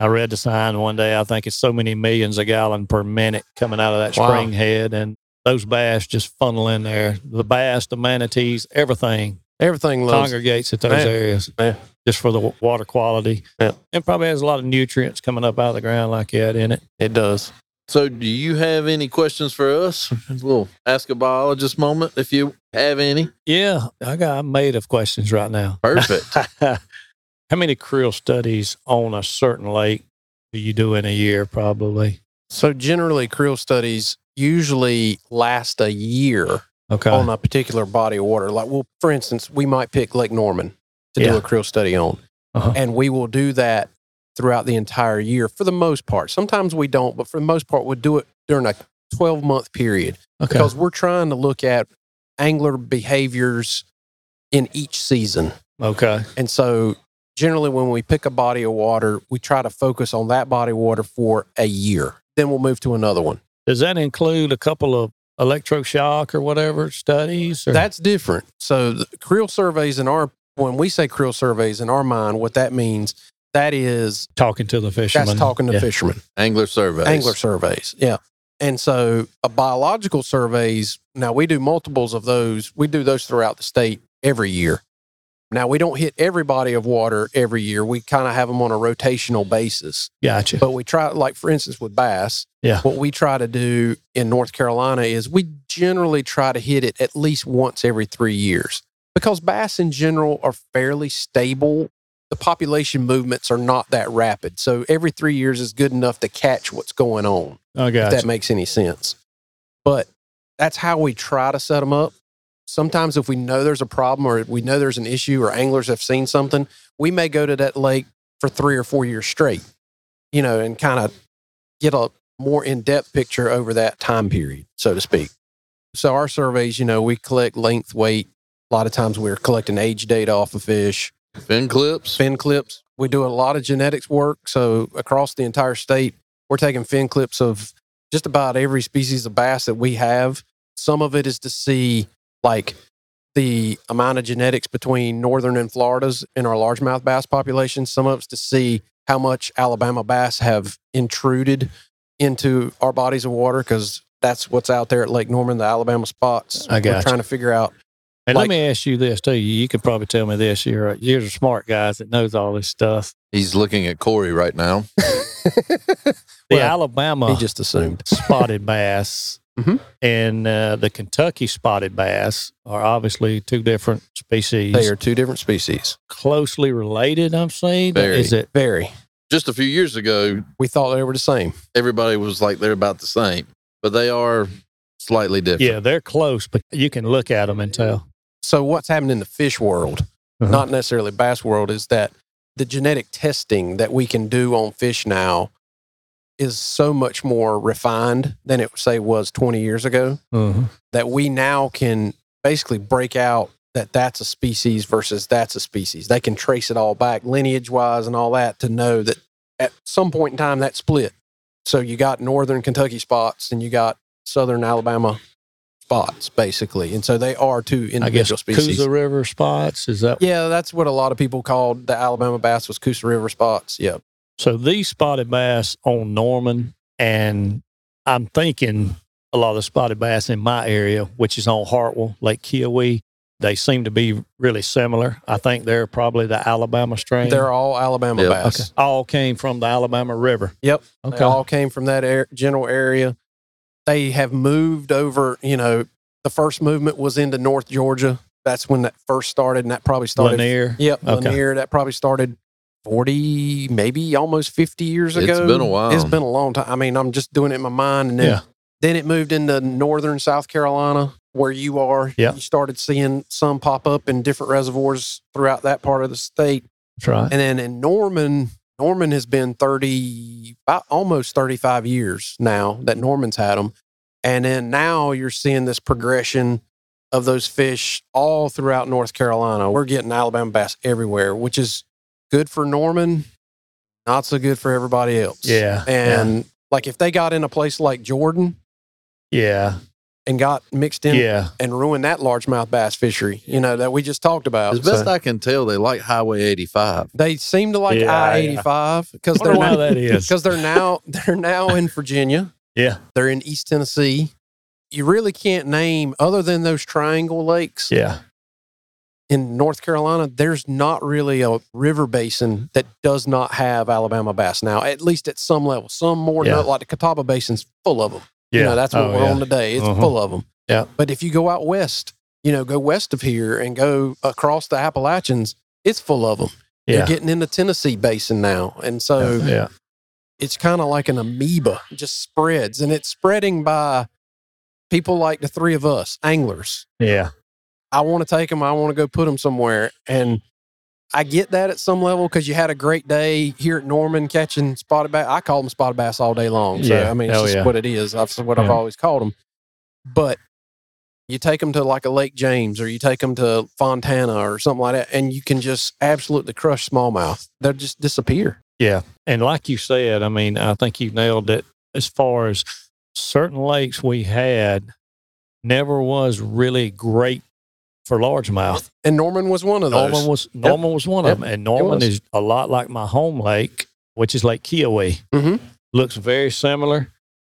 [0.00, 1.18] I read the sign one day.
[1.18, 4.28] I think it's so many millions of gallon per minute coming out of that Wow.
[4.28, 7.18] spring head, and those bass just funnel in there.
[7.24, 11.10] The bass, the manatees, everything Everything loves congregates at those Yeah.
[11.10, 11.74] areas Yeah.
[12.06, 13.44] just for the water quality.
[13.60, 13.72] Yeah.
[13.92, 16.56] And probably has a lot of nutrients coming up out of the ground like that
[16.56, 16.82] in it.
[16.98, 17.12] it.
[17.12, 17.52] Does.
[17.86, 20.12] So, do you have any questions for us?
[20.42, 23.30] We'll ask a biologist moment if you have any.
[23.46, 25.78] Yeah, I got I'm made of questions right now.
[25.82, 26.26] Perfect.
[26.60, 30.04] How many creel studies on a certain lake
[30.52, 31.46] do you do in a year?
[31.46, 32.20] Probably.
[32.50, 37.08] So generally, creel studies usually last a year Okay.
[37.10, 38.50] on a particular body of water.
[38.50, 40.76] Like, well, for instance, we might pick Lake Norman
[41.14, 42.18] to do a creel study on,
[42.54, 42.72] Uh-huh.
[42.76, 43.88] and we will do that
[44.36, 46.30] throughout the entire year for the most part.
[46.30, 48.74] Sometimes we don't, but for the most part, we'll do it during a
[49.16, 50.52] 12 month period okay.
[50.52, 51.86] because we're trying to look at
[52.38, 53.84] angler behaviors
[54.52, 55.52] in each season.
[55.80, 56.22] okay.
[56.36, 56.94] And so,
[57.36, 60.72] generally, when we pick a body of water, we try to focus on that body
[60.72, 62.14] of water for a year.
[62.36, 63.40] Then we'll move to another one.
[63.66, 67.66] Does that include a couple of electroshock or whatever studies?
[67.66, 67.72] Or?
[67.72, 68.44] That's different.
[68.60, 72.54] So the creel surveys in our when we say creel surveys in our mind, what
[72.54, 73.14] that means
[73.54, 75.26] that is talking to the fishermen.
[75.28, 75.80] that's talking to Yeah.
[75.80, 77.06] fishermen, Angler surveys.
[77.06, 77.94] angler surveys.
[77.98, 78.18] Yeah.
[78.64, 82.72] And so a biological surveys, now we do multiples of those.
[82.74, 84.80] We do those throughout the state every year.
[85.50, 87.84] Now we don't hit every body of water every year.
[87.84, 90.10] We kind of have them on a rotational basis.
[90.22, 90.56] Gotcha.
[90.56, 92.80] But we try, like for instance, with bass, Yeah.
[92.80, 96.98] what we try to do in North Carolina is we generally try to hit it
[97.00, 98.82] at least once every three years
[99.14, 101.90] because bass in general are fairly stable.
[102.34, 104.58] The population movements are not that rapid.
[104.58, 108.24] So every three years is good enough to catch what's going on, I if that
[108.24, 109.14] makes any sense.
[109.84, 110.08] But
[110.58, 112.12] that's how we try to set them up.
[112.66, 115.86] Sometimes, if we know there's a problem or we know there's an issue or anglers
[115.86, 116.66] have seen something,
[116.98, 118.06] we may go to that lake
[118.40, 119.62] for three or four years straight,
[120.32, 121.14] you know, and kind of
[121.80, 122.10] get a
[122.40, 125.30] more in depth picture over that time period, so to speak.
[125.94, 128.26] So, our surveys, you know, we collect length, weight.
[128.72, 132.16] A lot of times we're collecting age data off of fish, Fin clips.
[132.16, 132.82] fin clips.
[132.96, 134.48] We do a lot of genetics work.
[134.48, 136.14] So, across the entire state,
[136.48, 137.72] we're taking fin clips of
[138.12, 140.44] just about every species of bass that we have.
[140.76, 142.06] Some of it is to see
[142.42, 142.74] like
[143.34, 147.86] the amount of genetics between northern and Florida's in our largemouth bass population.
[147.86, 151.70] Some of it's to see how much Alabama bass have intruded
[152.18, 156.06] into our bodies of water because that's what's out there at Lake Norman, the Alabama
[156.06, 156.66] spots.
[156.68, 157.08] I We're gotcha.
[157.08, 157.74] trying to figure out.
[158.26, 159.32] And like- let me ask you this too.
[159.34, 160.64] You could probably tell me this.
[160.66, 163.14] You're a, you're a smart guys that knows all this stuff.
[163.32, 164.84] He's looking at Corey right now.
[165.44, 168.02] The Well, Alabama he just assumed.
[168.06, 169.78] spotted bass Mhm.
[170.02, 174.72] and uh, the Kentucky spotted bass are obviously two different species.
[174.74, 175.96] They are two different species.
[176.08, 177.34] closely related.
[177.34, 178.18] I'm saying Very.
[178.20, 178.48] is it?
[178.54, 178.90] Very.
[179.30, 181.52] Just a few years ago, We thought they were the same.
[181.74, 183.46] everybody was like they're about the same,
[183.82, 184.48] but they are
[184.98, 185.70] slightly different.
[185.72, 188.06] Yeah, they're close, but you can look at them and tell.
[188.44, 190.04] So what's happened in the fish world,
[190.40, 190.50] Uh-huh.
[190.50, 192.12] not necessarily bass world, is that
[192.56, 195.50] the genetic testing that we can do on fish now
[196.38, 200.18] is so much more refined than it say was 20 years ago
[200.92, 206.08] that we now can basically break out that that's a species versus that's a species.
[206.08, 209.18] They can trace it all back lineage wise and all that to know that
[209.58, 211.12] at some point in time that split.
[211.64, 215.18] So you got northern Kentucky spots and you got southern Alabama
[215.84, 216.94] spots basically.
[216.94, 218.66] And so they are two I guess individual species.
[218.78, 219.86] Coosa River spots.
[219.88, 223.06] Is that Yeah, that's what a lot of people called the Alabama bass was Coosa
[223.06, 223.78] River spots.
[223.78, 223.98] Yeah.
[224.38, 224.56] so?
[224.56, 227.62] These spotted bass on Norman, and
[228.06, 228.96] I'm thinking
[229.32, 233.00] a lot of the spotted bass in my area, which is on Hartwell, Lake Keowee,
[233.40, 235.20] they seem to be really similar.
[235.28, 237.28] I think they're probably the Alabama strain.
[237.28, 238.30] They're all Alabama Yep.
[238.30, 238.60] bass.
[238.60, 238.72] okay.
[238.78, 240.52] All came from the Alabama River.
[240.62, 240.82] Yep.
[241.04, 241.18] Okay.
[241.18, 243.16] They all came from that air, general area.
[243.86, 245.84] They have moved over, you know,
[246.22, 248.18] the first movement was into North Georgia.
[248.44, 250.38] That's when that first started, and that probably started.
[250.38, 250.76] Lanier.
[250.78, 251.28] Yep, Okay.
[251.30, 251.54] Lanier.
[251.56, 252.36] That probably started
[252.84, 255.30] 40, maybe almost 50 years ago.
[255.32, 255.90] It's been a while.
[255.90, 256.66] It's been a long time.
[256.68, 258.10] I mean, I'm just doing it in my mind.
[258.10, 258.40] And then, Yeah.
[258.82, 262.12] then it moved into northern South Carolina, where you are.
[262.18, 262.34] Yeah.
[262.34, 266.64] You started seeing some pop up in different reservoirs throughout that part of the state.
[266.98, 267.22] That's right.
[267.32, 273.36] And then in Norman, Norman has been 30, about almost 35 years now that Norman's
[273.36, 273.72] had them.
[274.22, 276.60] And then now you're seeing this progression
[277.12, 279.70] of those fish all throughout North Carolina.
[279.70, 281.84] We're getting Alabama bass everywhere, which is
[282.30, 283.24] good for Norman,
[284.06, 285.44] not so good for everybody else.
[285.44, 285.84] Yeah.
[285.86, 288.56] And like if they got in a place like Jordan
[289.34, 289.78] yeah.
[290.26, 291.48] And got mixed in Yeah.
[291.60, 294.72] and ruined that largemouth bass fishery, you know, that we just talked about.
[294.74, 297.10] As best So I can tell, they like Highway 85.
[297.14, 300.28] they seem to like Yeah, I 85 because Wonder they're now, that is.
[300.42, 302.54] they're now they're now in Virginia.
[302.74, 302.96] Yeah.
[303.14, 304.30] They're in East Tennessee.
[304.90, 308.20] You really can't name other than those triangle lakes Yeah.
[309.28, 310.26] in North Carolina.
[310.28, 315.28] There's not really a river basin that does not have Alabama bass now, at least
[315.28, 315.88] at some level.
[315.88, 316.56] Some more, Yeah.
[316.56, 318.22] than like the Catawba Basin's full of them.
[318.54, 318.60] Yeah.
[318.60, 319.30] You know, that's what Oh, we're yeah.
[319.32, 319.74] on today.
[319.76, 320.00] It's Uh-huh.
[320.00, 320.44] full of them.
[320.68, 320.84] Yeah.
[320.96, 324.66] But if you go out west, you know, go west of here and go across
[324.68, 326.50] the Appalachians, it's full of them.
[326.86, 326.98] Yeah.
[326.98, 329.68] They're getting in the Tennessee Basin now, and so yeah.
[330.38, 334.06] it's kind of like an amoeba, it just spreads, and it's spreading by
[334.90, 336.86] people like the three of us, anglers.
[336.98, 337.30] Yeah.
[337.90, 338.62] I want to take them.
[338.62, 340.42] I want to go put them somewhere, and
[341.14, 344.26] I get that at some level because you had a great day here at Norman
[344.26, 345.26] catching spotted bass.
[345.28, 346.82] I call them spotted bass all day long.
[346.82, 347.10] So Yeah.
[347.10, 347.64] I mean, it's just yeah.
[347.64, 348.12] what it is.
[348.12, 349.34] That's what I've always called them.
[350.04, 350.38] But
[351.28, 354.58] you take them to like a Lake James, or you take them to Fontana, or
[354.58, 357.48] something like that, and you can just absolutely crush smallmouth.
[357.60, 358.60] They'll just disappear.
[358.78, 359.02] Yeah.
[359.26, 362.64] And like you said, I mean, I think you nailed it as far as
[363.14, 364.90] certain lakes we had
[365.62, 367.42] never was really great
[368.04, 368.90] for largemouth.
[369.02, 370.10] And Norman was one of those.
[370.12, 371.38] Norman was Norman was one of Yep.
[371.38, 371.48] them.
[371.52, 375.20] And Norman is a lot like my home lake, which is Lake Keowee.
[375.32, 375.58] Mhm.
[375.92, 377.08] Looks very similar.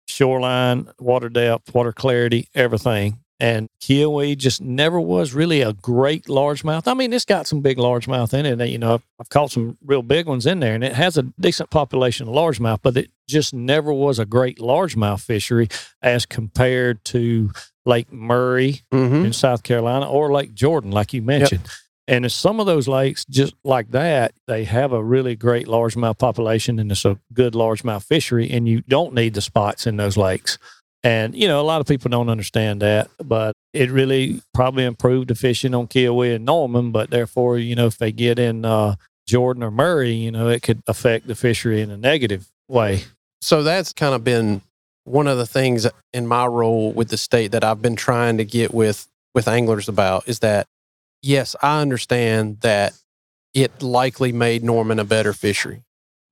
[0.08, 3.20] Shoreline, water depth, water clarity, everything.
[3.42, 6.88] And Keowee just never was really a great largemouth.
[6.88, 8.70] I mean, it's got some big largemouth in it.
[8.70, 11.24] You know, I've, I've caught some real big ones in there, and it has a
[11.40, 15.70] decent population of largemouth, but it just never was a great largemouth fishery
[16.04, 17.52] as compared to
[17.84, 19.26] Lake Murray Mhm.
[19.26, 21.62] in South Carolina or Lake Jordan, like you mentioned.
[22.08, 26.20] And in some of those lakes, just like that, they have a really great largemouth
[26.20, 30.16] population and it's a good largemouth fishery, and you don't need the spots in those
[30.16, 30.60] lakes.
[31.04, 35.30] And, you know, a lot of people don't understand that, but it really probably improved
[35.30, 36.92] the fishing on Keowee and Norman.
[36.92, 38.96] But therefore, you know, if they get in uh,
[39.28, 43.04] Jordan or Murray, you know, it could affect the fishery in a negative way.
[43.42, 44.62] so that's kind of been
[45.04, 48.46] one of the things in my role with the state that I've been trying to
[48.46, 50.68] get with with anglers about is that
[51.22, 52.94] yes, I understand that
[53.54, 55.84] it likely made Norman a better fishery.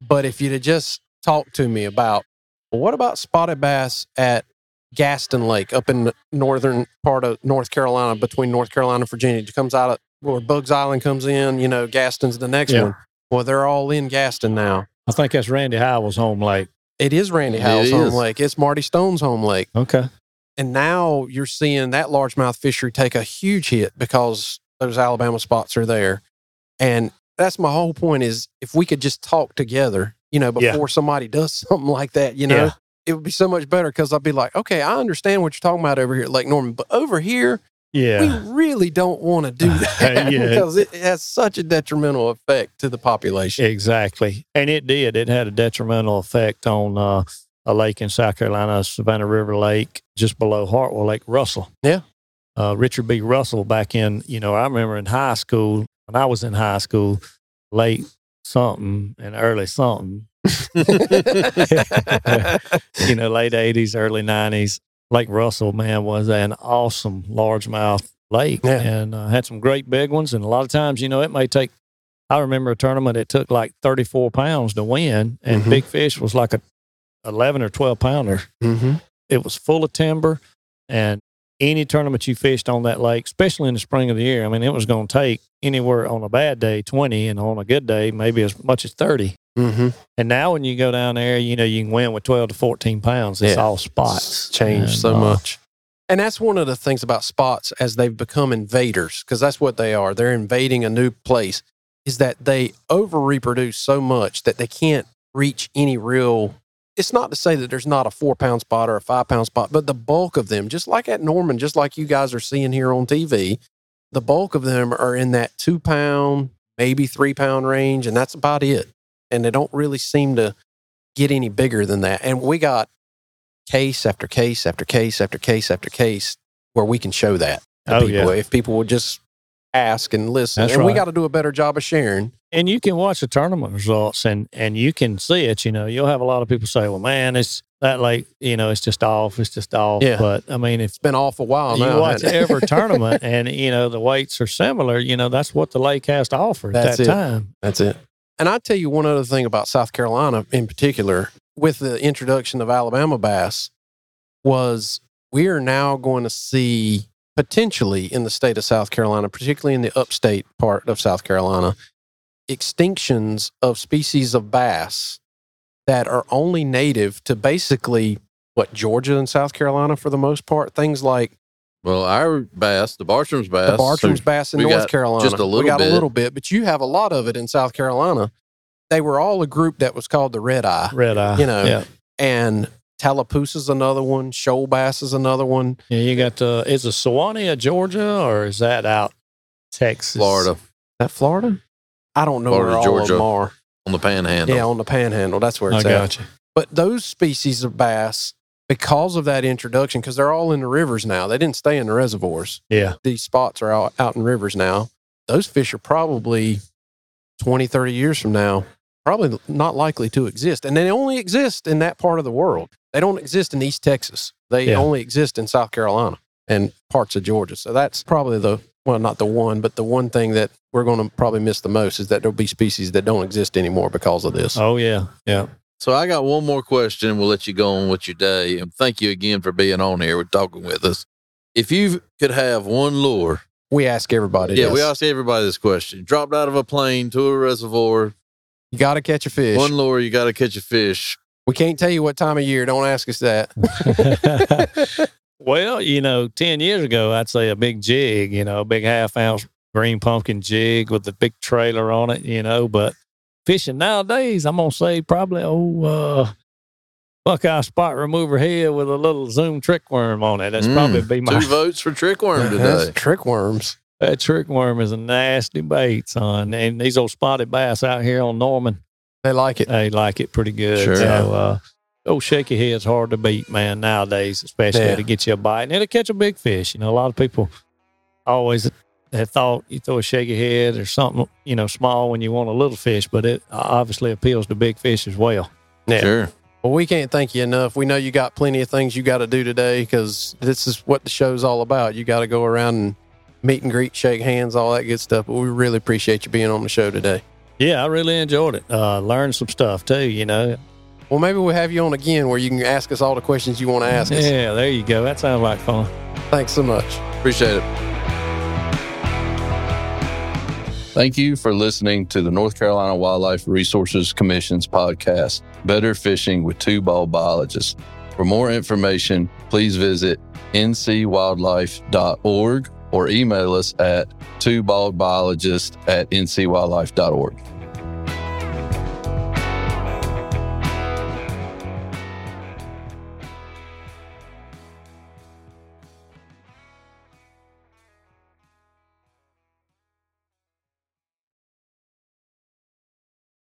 [0.02, 2.26] But if you'd have just talked to me about
[2.72, 4.46] well, what about spotted bass at
[4.96, 9.42] Gaston Lake up in the northern part of North Carolina between North Carolina and Virginia.
[9.42, 12.84] It comes out of where Buggs Island comes in, you know, Gaston's the next Yeah.
[12.84, 12.96] one.
[13.32, 14.88] Well, they're all in Gaston now.
[15.08, 16.68] I think that's Randy Howell's home lake.
[16.98, 18.40] It is Randy It Howell's home lake.
[18.40, 19.70] It's Marty Stone's home lake.
[19.76, 20.10] Okay.
[20.58, 25.78] And now you're seeing that largemouth fishery take a huge hit because those Alabama spots
[25.78, 26.22] are there.
[26.80, 30.72] And that's my whole point is if we could just talk together, you know, Yeah.
[30.74, 32.72] before somebody does something like that, you know, Yeah.
[33.06, 35.60] It would be so much better because I'd be like, okay, I understand what you're
[35.72, 37.60] talking about over here at Lake Norman, but over here,
[37.94, 38.22] Yeah.
[38.46, 39.68] we really don't want to do
[40.00, 40.48] that Yeah.
[40.50, 43.66] because it has such a detrimental effect to the population.
[43.66, 44.46] Exactly.
[44.54, 45.16] And it did.
[45.16, 47.24] It had a detrimental effect on uh,
[47.66, 51.70] a lake in South Carolina, Savannah River Lake, just below Hartwell Lake, Russell.
[51.84, 52.02] Yeah.
[52.56, 53.22] Uh, Richard B.
[53.22, 56.80] Russell back in, you know, I remember in high school, when I was in high
[56.80, 57.22] school,
[57.72, 58.04] late
[58.44, 60.28] something and early something,
[63.08, 64.80] you know, late 80s, early 90s.
[65.12, 68.80] Lake Russell, man, was an awesome largemouth lake Yeah.
[68.82, 70.34] and uh, had some great big ones.
[70.34, 71.72] And a lot of times, you know, it may take,
[72.30, 75.70] I remember a tournament, it took like 34 pounds to win, and Mhm.
[75.70, 76.62] big fish was like a
[77.26, 78.44] 11 or 12 pounder.
[78.62, 78.94] hmm
[79.30, 80.40] It was full of timber.
[80.88, 81.20] And
[81.60, 84.48] any tournament you fished on that lake, especially in the spring of the year, I
[84.50, 87.66] mean, it was going to take anywhere on a bad day 20, and on a
[87.66, 89.36] good day, maybe as much as 30.
[89.60, 92.50] Hmm And now when you go down there, you know, you can win with 12
[92.50, 93.42] to 14 pounds.
[93.42, 93.64] It's Yeah.
[93.64, 94.48] all spots.
[94.48, 95.60] It's changed so uh, much.
[96.08, 99.78] And that's one of the things about spots as they've become invaders, because that's what
[99.78, 100.14] they are.
[100.16, 101.62] They're invading a new place,
[102.06, 105.06] is that they over reproduce so much that they can't
[105.36, 106.56] reach any real.
[106.98, 109.46] It's not to say that there's not a four pound spot or a five pound
[109.46, 112.40] spot, but the bulk of them, just like at Norman, just like you guys are
[112.40, 113.60] seeing here on TV,
[114.12, 118.34] the bulk of them are in that two pound, maybe three pound range, and that's
[118.34, 118.90] about it.
[119.32, 120.56] And they don't really seem to
[121.16, 122.22] get any bigger than that.
[122.24, 122.90] And we got
[123.70, 126.38] case after case after case after case after case
[126.74, 128.40] where we can show that to Oh, people yeah.
[128.40, 129.20] if people would just
[129.74, 130.62] ask and listen.
[130.64, 132.32] That's and we got to do a better job of sharing.
[132.52, 135.86] and you can watch the tournament results and and you can see it you know
[135.86, 138.82] you'll have a lot of people say well man it's that late you know it's
[138.82, 140.18] just off it's just off Yeah.
[140.18, 142.00] but i mean if It's been off a while you now.
[142.02, 145.80] watch every tournament and you know the weights are similar you know that's what the
[145.80, 147.06] lake has to offer at That's that it.
[147.06, 147.96] time That's it.
[148.40, 152.62] And I tell you one other thing about South Carolina in particular, with the introduction
[152.62, 153.70] of Alabama bass,
[154.46, 159.76] was we are now going to see potentially in the state of South Carolina, particularly
[159.76, 161.76] in the upstate part of South Carolina,
[162.50, 165.20] extinctions of species of bass
[165.86, 168.20] that are only native to basically
[168.54, 170.74] what Georgia and South Carolina for the most part.
[170.74, 171.34] Things like
[171.84, 175.24] Well, our bass, the Bartram's bass, the Bartram's bass in North Carolina.
[175.24, 175.90] just a little, we little got bit.
[175.90, 178.32] a little bit, but you have a lot of it in South Carolina.
[178.90, 181.64] They were all a group that was called the Red Eye, red eye You know,
[181.64, 181.84] yeah
[182.18, 182.68] and
[183.00, 184.32] Tallapoosa's another one.
[184.32, 185.78] Shoal bass is another one.
[185.90, 189.14] yeah you got uh is it Suwannee of Georgia or is that out
[189.72, 190.58] Texas Florida
[191.00, 191.60] That Florida?
[192.16, 193.02] I don't know Florida, where all Georgia.
[193.14, 193.52] of them are.
[193.86, 194.56] on the Panhandle.
[194.56, 195.40] Yeah, on the Panhandle.
[195.40, 195.90] That's where I it's at.
[195.90, 196.26] got you
[196.56, 198.34] But those species of bass,
[198.70, 201.88] because of that introduction, because they're all in the rivers now, they didn't stay in
[201.88, 202.62] the reservoirs.
[202.70, 204.90] yeah These spots are out, out in rivers now.
[205.28, 206.60] Those fish are probably
[207.42, 208.66] 20, 30 years from now,
[209.06, 210.66] probably not likely to exist.
[210.66, 212.70] And they only exist in that part of the world.
[212.94, 214.34] They don't exist in East Texas.
[214.50, 214.78] They Yeah.
[214.78, 216.18] only exist in South Carolina
[216.48, 217.56] and parts of Georgia.
[217.56, 220.98] So that's probably the, well, not the one, but the one thing that we're going
[221.10, 224.26] to probably miss the most is that there'll be species that don't exist anymore because
[224.26, 224.58] of this.
[224.58, 225.48] oh yeah yeah
[225.80, 227.18] So I got one more question.
[227.18, 228.60] We'll let you go on with your day.
[228.60, 230.18] And thank you again for being on here.
[230.18, 231.06] We're talking with us.
[231.56, 233.42] If you could have one lure,
[233.72, 234.56] We ask everybody.
[234.56, 234.74] yeah, this.
[234.74, 236.04] we ask everybody this question.
[236.04, 238.14] Dropped out of a plane to a reservoir,
[238.72, 239.58] You got to catch a fish.
[239.58, 241.18] one lure, you got to catch a fish.
[241.48, 242.66] we can't tell you what time of year.
[242.66, 243.52] Don't ask us that.
[245.40, 248.84] well, you know, 10 years ago, I'd say a big jig, you know, a big
[248.84, 252.94] half ounce green pumpkin jig with the big trailer on it, you know, but
[253.50, 256.32] fishing nowadays, I'm going to say probably, oh, uh,
[257.26, 260.52] Buckeye spot remover head with a little zoom trick worm on it.
[260.52, 262.92] That's Mm, probably be my Two votes for trick worm That's today.
[262.94, 263.78] trick worms.
[264.00, 266.54] that trick worm is a nasty bait, son.
[266.54, 268.84] And these old spotted bass out here on Norman,
[269.24, 269.68] They like it.
[269.68, 270.84] they like it pretty good.
[270.84, 270.96] Sure.
[270.96, 271.60] So, uh,
[272.06, 274.96] old shaky head's hard to beat, man, nowadays, especially Yeah.
[274.96, 275.64] to get you a bite.
[275.64, 276.76] And it'll catch a big fish.
[276.76, 277.50] You know, a lot of people
[278.28, 278.70] always
[279.14, 282.50] have thought you throw a shaky head or something, you know, small when you want
[282.50, 285.50] a little fish, but it obviously appeals to big fish as well.
[285.88, 286.00] Yeah.
[286.02, 286.32] Sure.
[286.62, 287.76] Well, we can't thank you enough.
[287.76, 290.80] We know you got plenty of things you got to do today because this is
[290.86, 291.96] what the show's all about.
[291.96, 292.96] You got to go around and
[293.42, 295.28] meet and greet, shake hands, all that good stuff.
[295.28, 297.24] But we really appreciate you being on the show today.
[297.60, 298.64] Yeah, I really enjoyed it.
[298.70, 300.58] Uh, learned some stuff too, you know.
[301.10, 303.60] Well, maybe we'll have you on again where you can ask us all the questions
[303.60, 304.24] you want to ask us.
[304.24, 305.04] Yeah, there you go.
[305.04, 305.88] That sounds like fun.
[306.30, 306.98] Thanks so much.
[307.18, 307.99] Appreciate it.
[310.94, 316.58] Thank you for listening to the North Carolina Wildlife Resources Commission's podcast, Better Fishing with
[316.58, 317.76] Two Bald Biologists.
[318.16, 320.20] For more information, please visit
[320.54, 324.10] ncwildlife.org or email us at
[324.40, 327.59] twobaldbiologist at ncwildlife.org.